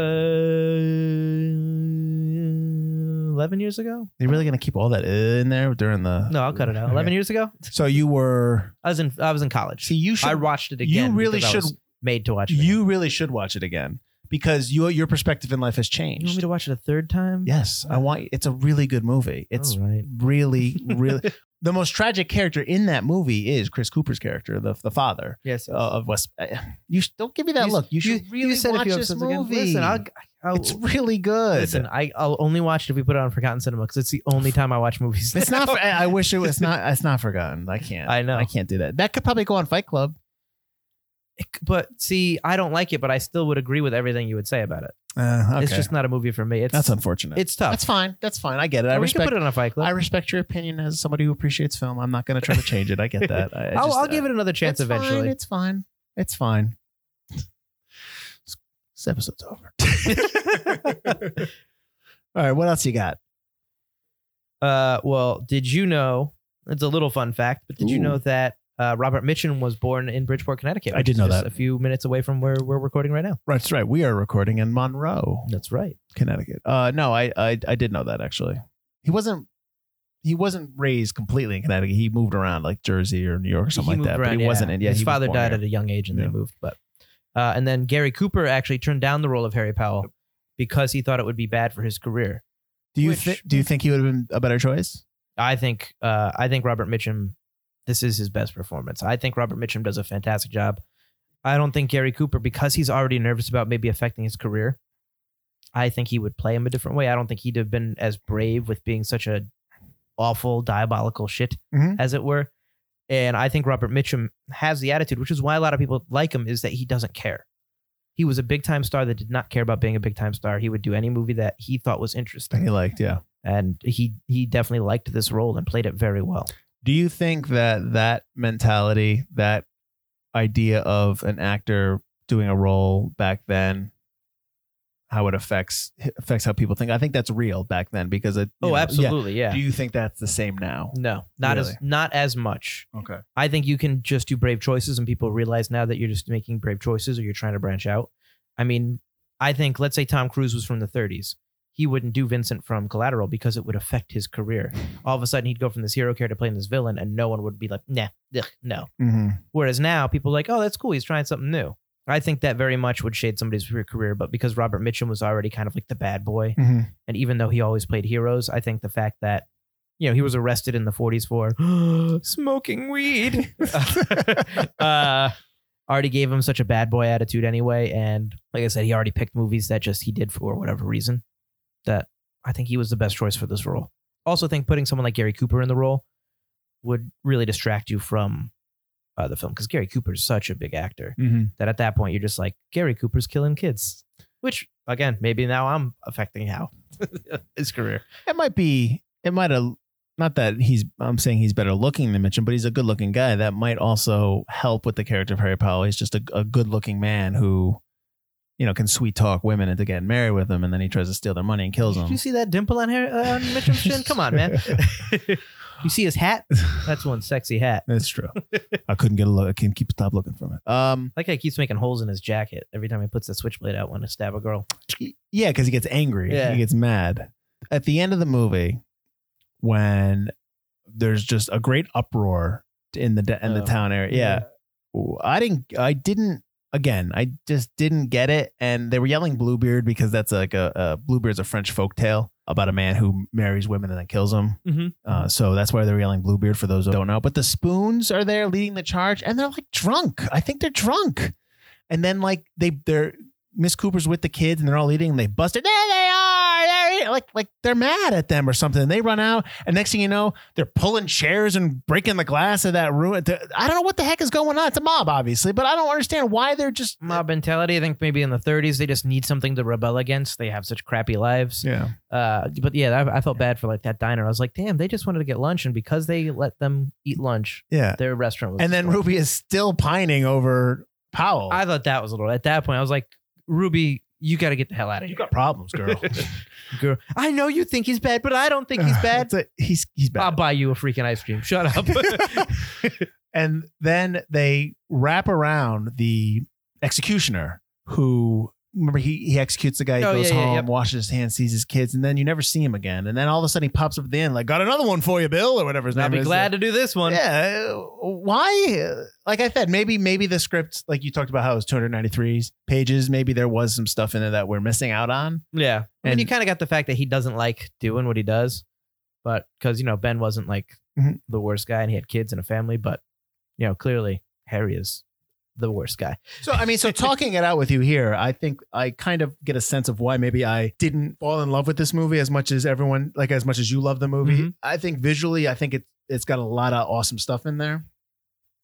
[3.34, 4.08] eleven years ago?
[4.20, 6.92] you're really gonna keep all that in there during the No, I'll cut it out.
[6.92, 9.86] Eleven years ago, so you were I was in I was in college.
[9.86, 11.12] see you should I watched it again.
[11.12, 12.56] you really should was made to watch it.
[12.56, 14.00] you really should watch it again
[14.30, 16.24] because your your perspective in life has changed.
[16.24, 17.44] You want me to watch it a third time?
[17.48, 18.28] Yes, I want.
[18.32, 19.48] It's a really good movie.
[19.50, 20.04] It's All right.
[20.18, 21.32] really, really.
[21.62, 25.68] the most tragic character in that movie is Chris Cooper's character, the the father Yes.
[25.68, 26.30] uh, of West.
[26.40, 26.46] uh,
[26.88, 27.88] You sh- don't give me that look.
[27.90, 29.56] You should really said watch this movie.
[29.56, 30.04] Listen, I'll,
[30.44, 31.62] I'll it's really good.
[31.62, 31.88] listen.
[31.88, 34.22] I, I'll only watch it if we put it on Forgotten Cinema because it's the
[34.32, 35.36] only time I watch movies.
[35.36, 35.68] it's not.
[35.68, 36.92] For, I wish it was not.
[36.92, 37.68] It's not forgotten.
[37.68, 38.08] I can't.
[38.10, 38.38] I know.
[38.38, 38.98] I can't do that.
[38.98, 40.16] That could probably go on Fight Club.
[41.62, 44.48] but see, I don't like it, but I still would agree with everything you would
[44.48, 44.92] say about it.
[45.18, 45.64] Uh, okay.
[45.64, 46.62] It's just not a movie for me.
[46.62, 47.40] It's that's unfortunate.
[47.40, 47.72] it's tough.
[47.72, 48.16] That's fine.
[48.22, 48.60] That's fine.
[48.60, 48.90] I get it.
[48.90, 49.24] I Or we respect.
[49.24, 49.88] can put it on a Fight Club.
[49.88, 51.98] I respect your opinion as somebody who appreciates film.
[52.00, 53.00] I'm not going to try to change it.
[53.00, 53.56] I get that.
[53.58, 55.22] I, I I'll, just- I'll give it another chance it's eventually.
[55.22, 55.86] Fine, it's fine.
[56.16, 56.76] It's fine.
[58.96, 59.74] This episode's over.
[62.36, 63.18] All right, what else you got?
[64.62, 66.34] Uh, well, did you know?
[66.68, 68.04] It's a little fun fact, but did you Ooh.
[68.04, 70.94] know that uh, Robert Mitchum was born in Bridgeport, Connecticut?
[70.96, 71.48] I did know just that.
[71.48, 73.40] A few minutes away from where we're recording right now.
[73.48, 73.56] Right.
[73.56, 73.88] That's right.
[73.88, 75.98] We are recording in Monroe, That's right.
[76.16, 76.62] Connecticut.
[76.66, 78.62] Uh, no, I, I I did know that actually.
[79.04, 79.48] He wasn't
[80.24, 81.96] he wasn't raised completely in Connecticut.
[81.96, 84.20] He moved around like Jersey or New York or something like moved that.
[84.20, 84.82] around, but he wasn't in.
[84.82, 85.58] Yeah, his he was father born died here.
[85.60, 86.26] at a young age and Yeah.
[86.26, 86.54] they moved.
[86.62, 86.76] But
[87.36, 90.08] uh, and then Gary Cooper actually turned down the role of Harry Powell
[90.58, 92.44] because he thought it would be bad for his career.
[92.96, 95.04] Do you which- thi- do you think he would have been a better choice?
[95.38, 97.34] I think uh, I think Robert Mitchum,
[97.88, 99.02] this is his best performance.
[99.02, 100.80] I think Robert Mitchum does a fantastic job.
[101.44, 104.78] I don't think Gary Cooper, because he's already nervous about maybe affecting his career,
[105.74, 107.08] I think he would play him a different way.
[107.10, 109.46] I don't think he'd have been as brave with being such a
[110.18, 111.96] awful, diabolical shit, Mhm.
[112.00, 112.52] as it were.
[113.10, 116.06] And I think Robert Mitchum has the attitude, which is why a lot of people
[116.10, 117.46] like him, is that he doesn't care.
[118.16, 120.34] He was a big time star that did not care about being a big time
[120.34, 120.58] star.
[120.60, 123.20] He would do any movie that he thought was interesting He liked, yeah.
[123.44, 126.48] and he he definitely liked this role and played it very well.
[126.84, 129.66] Do you think that that mentality, that
[130.34, 133.92] idea of an actor doing a role back then,
[135.10, 136.92] how it affects affects how people think.
[136.92, 138.50] I think that's real back then because it.
[138.62, 139.54] Oh, know, absolutely, yeah.
[139.54, 140.92] Do you think that's the same now?
[140.96, 142.88] No, not as not as much.
[142.96, 143.20] Okay.
[143.36, 146.30] I think you can just do brave choices, and people realize now that you're just
[146.30, 148.12] making brave choices, or you're trying to branch out.
[148.58, 149.00] I mean,
[149.40, 151.36] I think let's say Tom Cruise was from the 30s,
[151.78, 154.74] he wouldn't do Vincent from Collateral because it would affect his career.
[155.06, 157.30] All of a sudden, he'd go from this hero character playing this villain, and no
[157.30, 158.08] one would be like, nah,
[158.38, 158.88] ugh, no.
[159.02, 159.28] Mm-hmm.
[159.52, 160.92] Whereas now, people are like, oh, that's cool.
[160.92, 161.76] He's trying something new.
[162.10, 165.50] I think that very much would shade somebody's career, but because Robert Mitchum was already
[165.50, 166.80] kind of like the bad boy, Mm-hmm.
[167.08, 169.44] and even though he always played heroes, I think the fact that
[170.00, 171.52] you know he was arrested in the 40s for
[172.24, 173.54] smoking weed
[174.80, 175.30] uh,
[175.90, 177.92] already gave him such a bad boy attitude anyway.
[177.92, 181.24] And like I said, he already picked movies that just he did for whatever reason.
[181.88, 182.08] That
[182.46, 183.92] I think he was the best choice for this role.
[184.26, 186.06] Also, think putting someone like Gary Cooper in the role
[186.84, 188.52] would really distract you from
[189.18, 191.44] uh, the film because Gary Cooper is such a big actor Mm-hmm.
[191.58, 194.04] that at that point you're just like Gary Cooper's killing kids,
[194.42, 196.70] which again maybe now I'm affecting how
[197.56, 198.04] his career.
[198.28, 199.02] It might be.
[199.24, 199.74] It might have.
[200.20, 200.84] Not that he's.
[201.00, 203.36] I'm saying he's better looking than Mitchum, but he's a good looking guy.
[203.36, 205.84] That might also help with the character of Harry Powell.
[205.84, 207.80] He's just a, a good looking man who,
[208.58, 211.08] you know, can sweet talk women into getting married with him, and then he tries
[211.08, 212.08] to steal their money and kills them.
[212.12, 214.04] You see that dimple on hair uh, on Mitchum's chin?
[214.04, 214.58] Come on, man.
[215.84, 216.46] you see his hat?
[216.88, 217.84] That's one sexy hat.
[217.88, 218.30] That's true.
[218.90, 219.48] I couldn't get a look.
[219.48, 220.72] I can't keep stop looking from it.
[220.72, 223.76] Um, Like he keeps making holes in his jacket every time he puts the switchblade
[223.76, 224.66] out when to stab a girl.
[225.32, 226.34] yeah, because he gets angry.
[226.34, 226.52] Yeah.
[226.52, 227.32] He gets mad.
[227.70, 228.80] At the end of the movie,
[229.60, 230.30] when
[230.88, 232.64] there's just a great uproar
[232.96, 234.18] in the in the Oh, town area.
[234.18, 234.44] Yeah.
[235.22, 236.42] I didn't I didn't
[236.78, 238.54] again, I just didn't get it.
[238.62, 242.32] And they were yelling Bluebeard because that's like a, a Bluebeard's a French folk tale
[242.48, 244.56] about a man who marries women and then kills them.
[244.66, 244.94] Mhm.
[245.04, 247.20] Uh, so that's why they're yelling Bluebeard for those who don't know.
[247.20, 250.22] But the spoons are there leading the charge and they're like drunk.
[250.32, 251.34] I think they're drunk.
[251.90, 253.14] And then like they they're
[253.54, 255.66] Miss Cooper's with the kids and they're all eating and they busted.
[255.66, 256.27] There they are.
[257.08, 258.90] They're like like they're mad at them or something.
[258.90, 262.66] They run out and next thing you know, they're pulling chairs and breaking the glass
[262.66, 263.14] of that room.
[263.14, 264.68] I don't know what the heck is going on.
[264.68, 267.78] It's a mob, obviously, but I don't understand why they're just Mob mentality.
[267.78, 270.38] I think maybe in the 30s they just need something to rebel against.
[270.38, 271.64] They have such crappy lives.
[271.64, 271.90] Yeah.
[272.12, 274.26] Uh, but yeah, I, I felt bad for like that diner.
[274.26, 276.92] I was like, damn, they just wanted to get lunch, and because they let them
[277.06, 277.96] eat lunch, Yeah.
[277.98, 278.62] their restaurant was.
[278.62, 278.88] And then.
[278.88, 281.50] Ruby is still pining over Powell.
[281.52, 282.30] I thought that was a little.
[282.32, 283.08] At that point, I was like,
[283.48, 285.14] Ruby, you got to get the hell out of here.
[285.14, 285.96] you got problems, girl.
[286.80, 286.98] girl.
[287.16, 289.26] I know you think he's bad, but I don't think he's bad.
[289.28, 290.24] It's a- he's he's bad.
[290.24, 291.42] I'll buy you a freaking ice cream.
[291.42, 291.86] Shut up.
[293.34, 296.42] and then they wrap around the
[296.82, 300.66] executioner who remember he, he executes the guy he Oh, goes yeah, yeah, home yep.
[300.66, 303.28] washes his hands sees his kids and then you never see him again and then
[303.28, 305.20] all of a sudden he pops up at the end like got another one for
[305.22, 307.14] you bill or whatever his I'll name be is glad to do this one.
[307.14, 308.94] yeah why
[309.26, 312.44] like i said maybe maybe the script like you talked about how it was 293
[312.68, 315.86] pages maybe there was some stuff in there that we're missing out on Yeah.
[316.04, 318.64] And- you kind of got the fact that he doesn't like doing what he does,
[319.26, 321.20] but because, you know, Ben wasn't like Mhm.
[321.28, 323.02] the worst guy and he had kids and a family, but,
[323.58, 325.04] you know, clearly Harry is
[325.58, 326.18] the worst guy.
[326.42, 329.36] So I mean, so talking it out with you here, I think I kind of
[329.44, 332.30] get a sense of why maybe I didn't fall in love with this movie as
[332.32, 334.38] much as everyone, like as much as you love the movie.
[334.38, 334.54] Mhm.
[334.64, 337.86] I think visually, I think it it's got a lot of awesome stuff in there.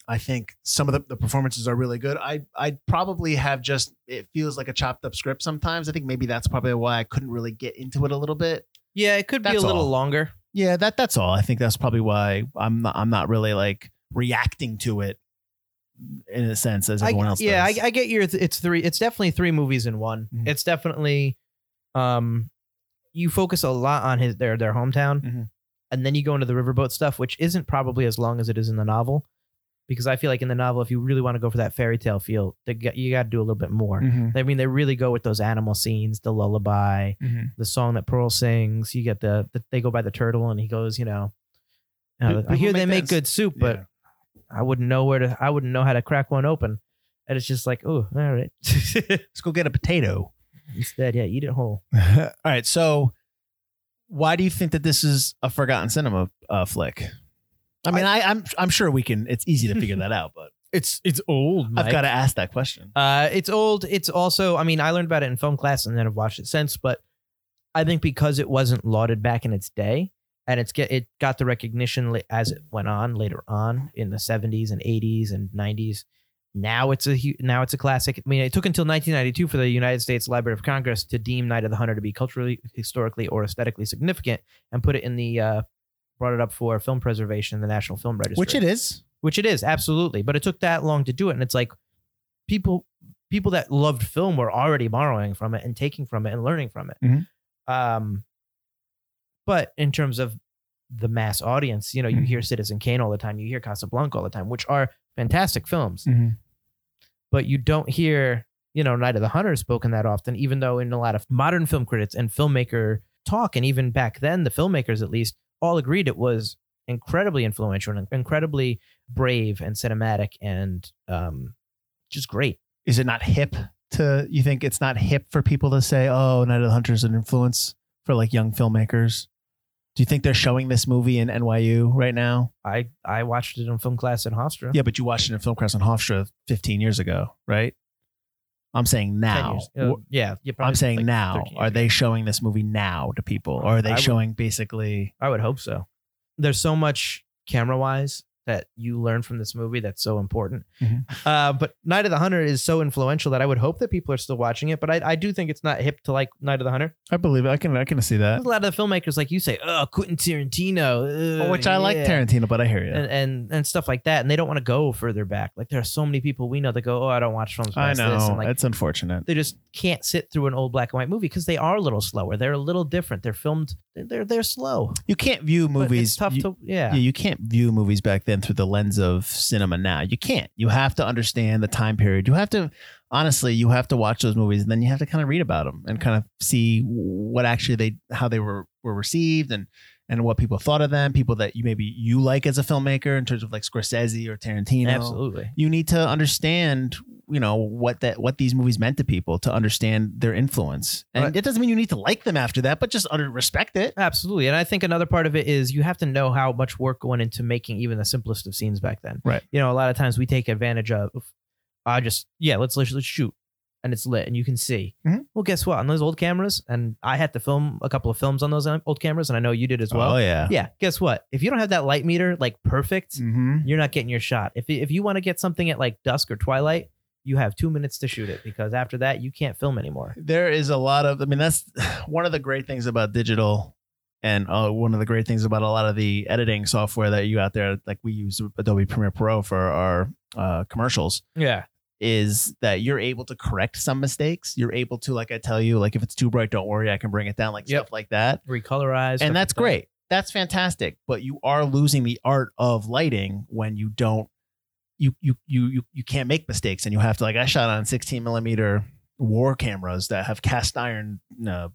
[0.07, 2.17] I think some of the, the performances are really good.
[2.17, 5.87] I I probably have just it feels like a chopped up script sometimes.
[5.87, 8.67] I think maybe that's probably why I couldn't really get into it a little bit.
[8.93, 9.89] Yeah, it could be That's a little all.
[9.89, 10.29] longer.
[10.53, 11.31] Yeah, that that's all.
[11.31, 15.17] I think that's probably why I'm not I'm not really like reacting to it
[16.27, 17.83] in a sense as I, everyone else yeah, I, does.
[17.83, 18.23] I get your.
[18.23, 18.81] It's three.
[18.81, 20.27] It's definitely three movies in one.
[20.33, 20.47] Mhm.
[20.47, 21.37] It's definitely,
[21.95, 22.49] um,
[23.13, 25.49] you focus a lot on his their their hometown, Mhm.
[25.91, 28.57] and then you go into the riverboat stuff, which isn't probably as long as it
[28.57, 29.25] is in the novel,
[29.87, 31.75] because I feel like in the novel, if you really want to go for that
[31.75, 34.01] fairy tale feel, they you got to do a little bit more.
[34.01, 34.35] Mhm.
[34.35, 37.51] I mean, they really go with those animal scenes, the lullaby, Mhm.
[37.57, 38.95] the song that Pearl sings.
[38.95, 41.33] You get the, the they go by the turtle, and he goes, you know,
[42.21, 43.83] uh, I hear make they make good soup, but Yeah.
[44.55, 45.37] I wouldn't know where to.
[45.39, 46.79] I wouldn't know how to crack one open.
[47.27, 48.51] And it's just like, oh, all right.
[49.09, 50.33] Let's go get a potato.
[50.75, 51.83] Instead, yeah, eat it whole.
[51.95, 52.65] All right.
[52.65, 53.13] So,
[54.07, 57.05] why do you think that this is a forgotten cinema uh, flick?
[57.85, 59.27] I mean, I, I'm I'm sure we can.
[59.29, 61.67] It's easy to figure that out, but It's it's old.
[61.77, 62.91] I've got to ask that question.
[62.95, 63.85] Uh, it's old.
[63.89, 64.55] It's also.
[64.57, 66.77] I mean, I learned about it in film class, and then I've watched it since.
[66.77, 66.99] But
[67.75, 70.11] I think because it wasn't lauded back in its day,
[70.47, 74.17] and it's get it got the recognition as it went on later on in the
[74.17, 76.03] 70s and 80s and 90s.
[76.55, 78.19] Now it's a now it's a classic.
[78.19, 81.47] I mean, it took until 1992 for the United States Library of Congress to deem
[81.47, 84.39] Night of the Hunter to be culturally, historically, or aesthetically significant,
[84.71, 85.61] and put it in the uh,
[86.19, 89.01] brought it up for film preservation in the National Film Registry Which it is.
[89.21, 91.71] which it is absolutely but it took that long to do it and it's like
[92.47, 92.85] people
[93.31, 96.69] people that loved film were already borrowing from it and taking from it and learning
[96.69, 96.97] from it.
[97.03, 97.27] Mhm.
[97.67, 98.23] Um,
[99.45, 100.37] but in terms of
[100.95, 102.25] the mass audience, you know, you Mhm.
[102.27, 105.67] hear Citizen Kane all the time, you hear Casablanca all the time, which are fantastic
[105.67, 106.37] films, Mhm.
[107.31, 110.79] but you don't hear, you know, Night of the Hunter spoken that often, even though
[110.79, 114.49] in a lot of modern film critics and filmmaker talk, and even back then, the
[114.51, 118.79] filmmakers at least all agreed it was incredibly influential and incredibly
[119.09, 121.55] brave and cinematic and um,
[122.11, 122.59] just great.
[122.85, 123.55] Is it not hip
[123.91, 124.27] to?
[124.29, 127.03] You think it's not hip for people to say, "Oh, Night of the Hunter is
[127.05, 127.73] an influence
[128.05, 129.27] for like young filmmakers"?
[129.95, 132.51] Do you think they're showing this movie in NYU right now?
[132.65, 134.71] I I watched it in film class at Hofstra.
[134.73, 137.75] Yeah, but you watched it in Film Class on Hofstra 15 years ago, right?
[138.73, 139.59] I'm saying now.
[139.79, 141.43] Uh, yeah, I'm saying like now.
[141.57, 143.53] Are they showing this movie now to people?
[143.55, 145.85] Or are they I would- showing basically I would hope so.
[146.39, 150.63] There's so much camera wise that you learn from this movie that's so important.
[150.81, 151.05] Mhm.
[151.25, 154.13] Uh, but Night of the Hunter is so influential that I would hope that people
[154.13, 154.79] are still watching it.
[154.79, 156.95] But I, I do think it's not hip to like Night of the Hunter.
[157.11, 157.49] I believe it.
[157.49, 158.39] I can I can see that.
[158.39, 161.97] A lot of the filmmakers, like you say, oh, Quentin Tarantino, ugh, Which I like.
[161.97, 162.91] Tarantino, but I hear you.
[162.91, 165.51] And, and and stuff like that, and they don't want to go further back.
[165.55, 167.77] Like there are so many people we know that go, "Oh, I don't watch films."
[167.77, 168.07] I past This.
[168.07, 168.27] know.
[168.29, 169.25] And like it's unfortunate.
[169.25, 171.81] they just can't sit through an old black and white movie because they are a
[171.81, 172.35] little slower.
[172.37, 173.23] They're a little different.
[173.23, 173.75] They're filmed.
[173.95, 174.93] They're they're slow.
[175.07, 176.93] You can't view movies It's tough you, to yeah.
[176.93, 180.01] yeah, you can't view movies back then through the lens of cinema now.
[180.01, 180.49] You can't.
[180.55, 182.27] You have to understand the time period.
[182.27, 182.71] You have to
[183.11, 185.41] honestly, you have to watch those movies and then you have to kind of read
[185.41, 189.67] about them and kind of see what actually they how they were were received and
[190.13, 193.17] and what people thought of them, people that you maybe you like as a filmmaker
[193.17, 194.89] in terms of like Scorsese or Tarantino.
[194.89, 195.49] Absolutely.
[195.55, 196.95] You need to understand,
[197.27, 201.03] you know, what that what these movies meant to people to understand their influence.
[201.13, 201.35] And Right.
[201.35, 203.95] it doesn't mean you need to like them after that, but just under respect it.
[203.97, 204.47] Absolutely.
[204.47, 207.03] And I think another part of it is you have to know how much work
[207.03, 209.21] went into making even the simplest of scenes back then.
[209.25, 209.41] Right.
[209.51, 211.09] You know, a lot of times we take advantage of,
[211.85, 213.33] I just, yeah, let's, let's, let's shoot.
[213.83, 214.95] And it's lit and you can see.
[215.05, 215.25] Mhm.
[215.33, 215.77] Well, guess what?
[215.77, 218.65] On those old cameras, and I had to film a couple of films on those
[218.85, 220.13] old cameras, and I know you did as well.
[220.13, 220.47] oh yeah.
[220.49, 220.69] Yeah.
[220.79, 221.25] Guess what?
[221.33, 223.67] If you don't have that light meter like perfect, Mm-hmm.
[223.67, 224.53] you're not getting your shot.
[224.55, 226.89] If, if you want to get something at like dusk or twilight,
[227.25, 230.13] you have two minutes to shoot it because after that, you can't film anymore.
[230.17, 231.63] there is a lot of i mean that's
[232.07, 233.75] one of the great things about digital
[234.21, 237.27] and uh, one of the great things about a lot of the editing software that
[237.27, 241.63] you out there like we use adobe premiere pro for our uh, commercials Yeah.
[242.03, 245.79] Is that you're able to correct some mistakes you're able to like i tell you
[245.79, 247.83] like if it's too bright don't worry i can bring it down like Yep.
[247.83, 249.21] stuff like that Recolorize.
[249.21, 249.61] and that's like that.
[249.61, 254.27] great that's fantastic but you are losing the art of lighting when you don't
[254.97, 257.69] you you you you, you can't make mistakes and you have to like i shot
[257.69, 258.83] on 16 millimeter
[259.17, 261.69] war cameras that have cast iron uh,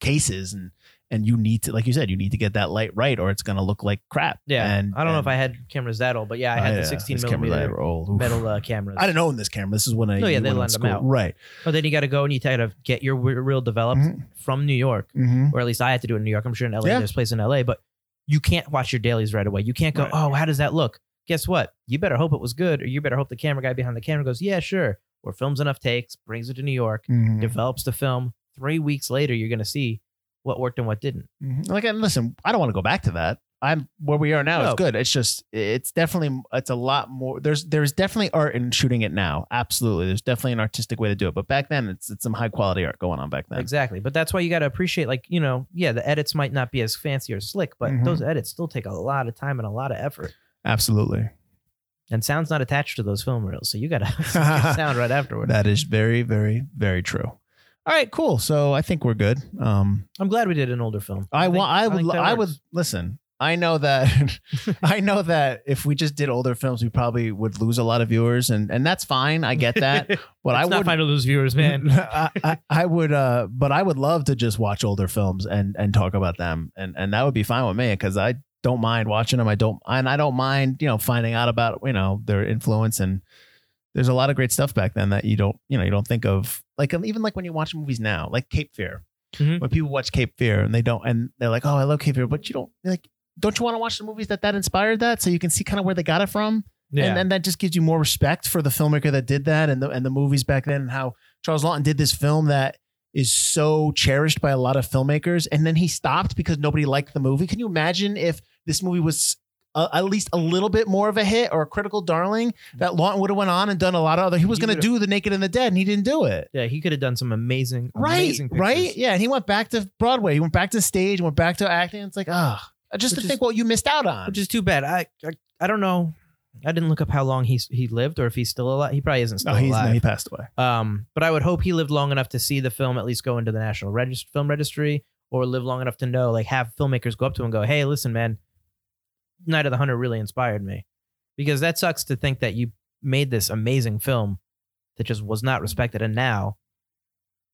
[0.00, 0.70] cases and
[1.10, 3.30] and you need to like you said you need to get that light right or
[3.30, 4.76] it's going to look like crap Yeah.
[4.76, 6.80] and I don't know if I had cameras that old, but yeah, I had Oh,
[6.80, 8.18] the 16 these cameras that millimeter old.
[8.18, 8.96] Metal uh, cameras.
[9.00, 11.04] i didn't own this camera this is when i No, yeah, they lend them out.
[11.04, 11.34] right
[11.64, 14.00] But then you got to go and you got to get your re- reel developed
[14.02, 14.24] Mhm.
[14.36, 15.48] from New York, mm-hmm.
[15.54, 16.44] or at least I had to do it in New York.
[16.44, 16.98] I'm sure in LA, Yeah.
[16.98, 17.80] there's a place in LA, but
[18.26, 19.60] you can't watch your dailies right away.
[19.62, 20.10] You can't go, Right.
[20.12, 20.98] oh, how does that look?
[21.28, 21.74] Guess what?
[21.86, 24.00] You better hope it was good, or you better hope the camera guy behind the
[24.00, 24.98] camera goes, yeah, sure.
[25.22, 27.40] Or films enough takes, brings it to New York, Mm-hmm.
[27.40, 28.34] develops the film.
[28.56, 30.00] Three weeks later, you're going to see
[30.46, 31.28] what worked and what didn't.
[31.42, 31.68] Mhm.
[31.68, 33.38] Like, and listen, I don't want to go back to that.
[33.62, 34.94] I'm where we are now is good.
[34.94, 37.40] It's just, it's definitely, it's a lot more.
[37.40, 39.46] There's, there's definitely art in shooting it now.
[39.50, 41.34] Absolutely, there's definitely an artistic way to do it.
[41.34, 43.58] But back then, it's, it's some high quality art going on back then.
[43.58, 43.98] Exactly.
[43.98, 46.70] But that's why you got to appreciate, like, you know, yeah, the edits might not
[46.70, 48.04] be as fancy or slick, but Mhm.
[48.04, 50.34] those edits still take a lot of time and a lot of effort.
[50.64, 51.30] Absolutely,
[52.10, 53.70] And sound's not attached to those film reels.
[53.70, 54.22] So you got to
[54.76, 55.48] sound right afterward.
[55.48, 57.32] that is very, very, very true.
[57.86, 58.38] All right, cool.
[58.38, 59.38] So I think we're good.
[59.60, 61.28] Um, I'm glad we did an older film.
[61.32, 63.18] I think- want, I would, I would listen.
[63.38, 64.38] I know that,
[64.82, 68.00] I know that if we just did older films, we probably would lose a lot
[68.00, 69.44] of viewers, and and that's fine.
[69.44, 70.18] I get that.
[70.42, 71.90] But I It's not would fine to lose viewers, man.
[71.90, 75.76] I, I, I would, uh, but I would love to just watch older films and
[75.78, 78.80] and talk about them, and and that would be fine with me because I don't
[78.80, 79.48] mind watching them.
[79.48, 83.00] I don't, and I don't mind, you know, finding out about you know their influence
[83.00, 83.20] and
[83.96, 86.06] there's a lot of great stuff back then that you don't, you know, you don't
[86.06, 86.62] think of.
[86.78, 89.02] Like um, even like when you watch movies now, like Cape Fear,
[89.34, 89.60] Mhm.
[89.60, 92.14] when people watch Cape Fear and they don't, and they're like, oh, I love Cape
[92.14, 93.08] Fear, but you don't like.
[93.38, 95.64] Don't you want to watch the movies that that inspired that so you can see
[95.64, 96.64] kind of where they got it from?
[97.08, 99.82] And then that just gives you more respect for the filmmaker that did that and
[99.82, 102.76] the and the movies back then and how Charles Laughton did this film that
[103.14, 107.12] is so cherished by a lot of filmmakers and then he stopped because nobody liked
[107.14, 107.46] the movie.
[107.46, 109.36] Can you imagine if this movie was
[109.76, 112.90] uh, at least a little bit more of a hit or a critical darling that
[112.92, 114.80] Laughton would have went on and done a lot of other he was going to
[114.80, 116.50] do The Naked and the Dead and he didn't do it.
[116.52, 118.96] yeah, he could have done some amazing, Right, amazing right?
[118.96, 120.34] Yeah, and he went back to Broadway.
[120.34, 122.02] He went back to stage, went back to acting.
[122.02, 124.26] It's like, ah, just Which to is- think what you missed out on.
[124.26, 124.82] Which is too bad.
[124.82, 126.14] I, I I don't know.
[126.64, 128.92] I didn't look up how long he's he lived or if he's still alive.
[128.92, 129.88] He probably isn't still No, he's alive.
[129.88, 130.46] no, he passed away.
[130.56, 133.24] Um, but I would hope he lived long enough to see the film at least
[133.24, 136.72] go into the National Regist- Film Registry, or live long enough to know, like, have
[136.80, 138.38] filmmakers go up to him and go, "Hey, listen, man,
[139.44, 140.86] Night of the Hunter really inspired me,"
[141.36, 142.72] because that sucks to think that you
[143.02, 144.38] made this amazing film
[144.96, 146.56] that just was not respected, and now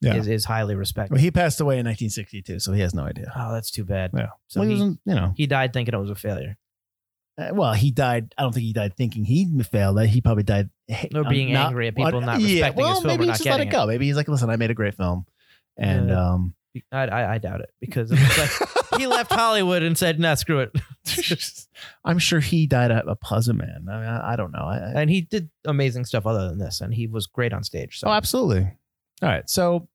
[0.01, 0.14] Yeah.
[0.16, 1.12] is is highly respected.
[1.14, 3.33] Well, he passed away in 1962, so he has no idea.
[3.37, 4.11] oh, that's too bad.
[4.16, 4.28] Yeah.
[4.49, 6.57] So well, he you know, he died thinking it was a failure.
[7.39, 8.35] uh, well, he died.
[8.37, 10.01] I don't think he died thinking he failed.
[10.03, 10.70] He probably died.
[11.14, 13.24] Or uh, being not- angry at people not yeah, respecting well, his film maybe or
[13.24, 13.87] he not just let it go.
[13.87, 15.24] Maybe he's like, listen, I made a great film,
[15.78, 16.33] and Yeah.
[16.33, 16.55] um,
[16.90, 20.70] I, I, I doubt it because like he left Hollywood and said, "Nah, screw it."
[22.04, 23.86] I'm sure he died a, a pleasant man.
[23.90, 24.64] I, mean, I, I don't know.
[24.64, 27.98] I, and he did amazing stuff other than this, and he was great on stage.
[27.98, 28.70] So oh, absolutely.
[29.22, 29.88] All right, so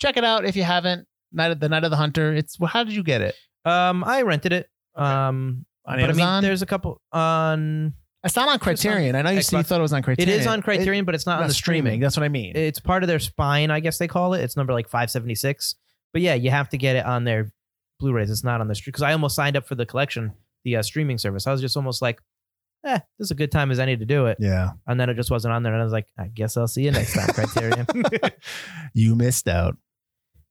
[0.00, 1.06] check it out if you haven't.
[1.32, 2.32] Night of the Night of the Hunter.
[2.34, 3.34] It's well, how did you get it?
[3.64, 4.68] Um, I rented it.
[4.96, 6.42] Um, On but I Amazon.
[6.42, 7.94] mean, there's a couple on.
[8.24, 9.14] it's not on Criterion.
[9.14, 10.40] I know you said you thought it was on Criterion.
[10.40, 12.00] is on Criterion, but it's not It- on the streaming.
[12.00, 12.56] That's what I mean.
[12.56, 14.42] It's part of their spine, I guess they call it.
[14.42, 15.76] It's number like 576.
[16.12, 17.52] But yeah, you have to get it on their
[18.00, 18.30] Blu-rays.
[18.30, 20.32] It's not on the stream because I almost signed up for the collection,
[20.64, 21.46] the uh, streaming service.
[21.46, 22.20] I was just almost like,
[22.84, 24.38] eh, this is a good time as any to do it.
[24.40, 26.66] yeah, And then it just wasn't on there, and I was like, I guess I'll
[26.66, 27.86] see you next time, Criterion.
[28.94, 29.76] you missed out.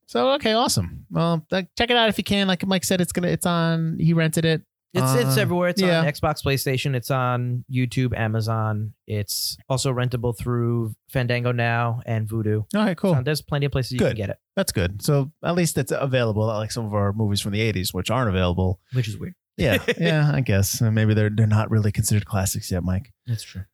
[0.05, 1.05] So okay, awesome.
[1.11, 2.47] Well, check it out if you can.
[2.47, 3.27] Like Mike said, it's gonna.
[3.27, 3.97] It's on.
[3.99, 4.63] He rented it.
[4.93, 5.69] It's it's Uh, everywhere.
[5.69, 5.99] It's yeah.
[5.99, 6.95] on Xbox, PlayStation.
[6.95, 8.93] It's on YouTube, Amazon.
[9.05, 12.65] It's also rentable through Fandango now and Vudu.
[12.75, 13.13] All right, cool.
[13.13, 15.03] So there's plenty of places you can get it, That's good.
[15.03, 16.45] So at least it's available.
[16.47, 18.79] Like some of our movies from the '80s, which aren't available.
[18.93, 19.35] which is weird.
[19.57, 20.31] Yeah, yeah.
[20.33, 23.13] I guess Uh, maybe they're they're not really considered classics yet, Mike.
[23.27, 23.65] That's true.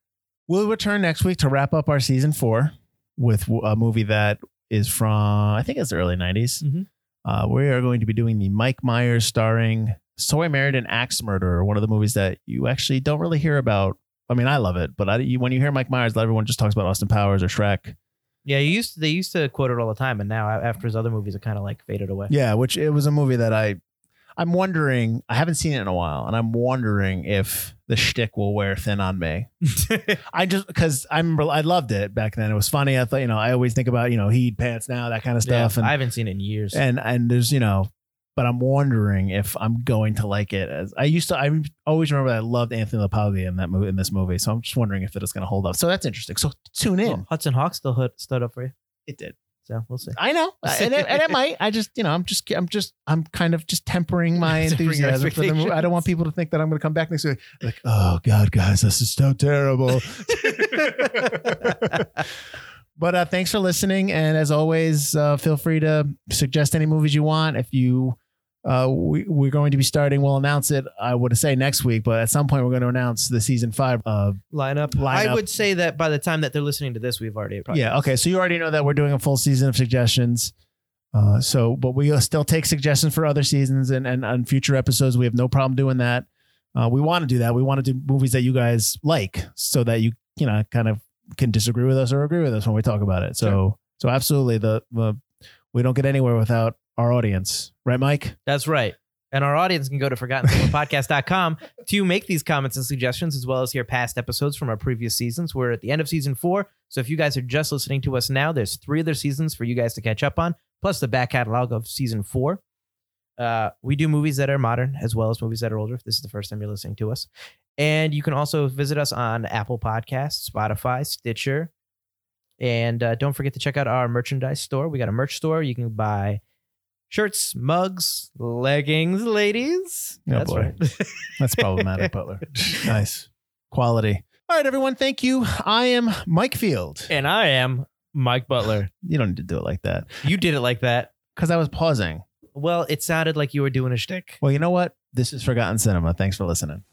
[0.47, 2.72] We'll return next week to wrap up our season four
[3.18, 4.39] with a movie that
[4.70, 5.11] is from
[5.55, 6.61] I think it's the early 90s.
[6.63, 6.88] Mhm.
[7.24, 10.86] Uh, we are going to be doing the Mike Myers starring So I Married an
[10.88, 13.97] Axe Murderer, one of the movies that you actually don't really hear about.
[14.30, 16.57] I mean, I love it, but I, you, when you hear Mike Myers, everyone just
[16.57, 17.95] talks about Austin Powers or Shrek.
[18.43, 20.88] Yeah, you used to, they used to quote it all the time, and now after
[20.88, 22.28] his other movies, it kind of like faded away.
[22.30, 23.76] Yeah, which it was a movie that I,
[24.38, 25.22] I'm wondering.
[25.30, 28.76] I haven't seen it in a while, and I'm wondering if the shtick will wear
[28.76, 29.47] thin on me.
[30.34, 32.51] I just because I remember I loved it back then.
[32.51, 32.99] It was funny.
[32.99, 35.38] I thought you know I always think about you know heat pants now that kind
[35.38, 36.74] of Yeah, stuff, and I haven't seen it in years.
[36.74, 37.89] and and there's you know,
[38.36, 41.38] but I'm wondering if I'm going to like it as I used to.
[41.38, 41.49] I
[41.86, 44.61] always remember that I loved Anthony LaPaglia in that movie in this movie, so I'm
[44.61, 45.75] just wondering if it's going to hold up.
[45.75, 46.36] So that's interesting.
[46.36, 47.07] So tune in.
[47.07, 48.71] Well, Hudson Hawk still hood, stood up for you,
[49.07, 49.36] It did.
[49.63, 50.11] so we'll see.
[50.17, 51.55] I know, and it, and it might.
[51.59, 55.31] I just, you know, I'm just, I'm just, I'm kind of just tempering my enthusiasm
[55.31, 55.71] for the movie.
[55.71, 57.79] I don't want people to think that I'm going to come back next week like,
[57.86, 60.01] oh God, guys, this is so terrible.
[62.97, 67.13] but uh, thanks for listening, and as always, uh, feel free to suggest any movies
[67.15, 67.57] you want.
[67.57, 68.17] If you,
[68.66, 70.22] uh, we, we're going to be starting.
[70.22, 70.86] We'll announce it.
[70.99, 73.72] I would say next week, but at some point we're going to announce the season
[73.72, 74.91] five uh, lineup.
[74.91, 75.05] Lineup.
[75.05, 77.82] I would say that by the time that they're listening to this, we've already probably
[77.82, 77.97] Yeah.
[77.99, 78.16] Okay.
[78.16, 80.53] So you already know that we're doing a full season of suggestions.
[81.13, 85.18] Uh, so, but we still take suggestions for other seasons and and on future episodes.
[85.18, 86.26] We have no problem doing that.
[86.76, 87.55] Uh, we want to do that.
[87.55, 90.89] We want to do movies that you guys like, so that you you know kind
[90.89, 90.99] of
[91.38, 93.38] can disagree with us or agree with us when we talk about it.
[93.38, 95.18] So, so absolutely, the the
[95.72, 98.35] we don't get anywhere without our audience, right, Mike?
[98.45, 98.95] That's right.
[99.31, 103.61] And our audience can go to forgottencinepodcast.com to make these comments and suggestions, as well
[103.61, 105.53] as hear past episodes from our previous seasons.
[105.53, 106.69] We're at the end of season four.
[106.87, 109.65] So if you guys are just listening to us now, there's three other seasons for
[109.65, 112.61] you guys to catch up on, plus the back catalog of season four.
[113.37, 115.95] Uh, we do movies that are modern as well as movies that are older.
[115.95, 117.27] If this is the first time you're listening to us.
[117.77, 121.71] And you can also visit us on Apple Podcasts, Spotify, Stitcher.
[122.59, 124.87] And uh, don't forget to check out our merchandise store.
[124.87, 125.61] We got a merch store.
[125.61, 126.39] You can buy
[127.09, 130.19] shirts, mugs, leggings, ladies.
[130.27, 130.59] Oh, That's boy.
[130.79, 130.91] right.
[131.39, 132.39] That's problematic, Butler.
[132.85, 133.29] Nice
[133.71, 134.23] quality.
[134.49, 134.95] All right, everyone.
[134.95, 135.45] Thank you.
[135.65, 137.05] I am Mike Field.
[137.09, 138.89] and I am Mike Butler.
[139.07, 141.11] You don't need to do it like that You did it like that.
[141.35, 142.23] because I was pausing.
[142.53, 144.37] Well, it sounded like you were doing a shtick.
[144.41, 144.95] Well, you know what?
[145.13, 146.13] This is Forgotten Cinema.
[146.13, 146.83] Thanks for listening.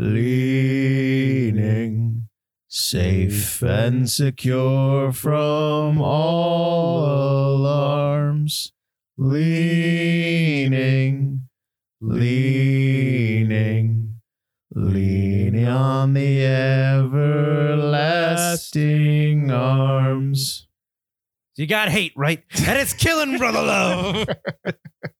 [0.00, 1.90] Leaning,
[2.68, 7.04] safe and secure from all
[7.56, 8.72] alarms.
[9.18, 10.70] Leaning,
[12.00, 13.02] leaning,
[14.74, 17.50] leaning on the everlasting
[19.50, 20.66] arms.
[21.56, 22.42] You got hate, right?
[22.66, 24.26] And it's killing brother love.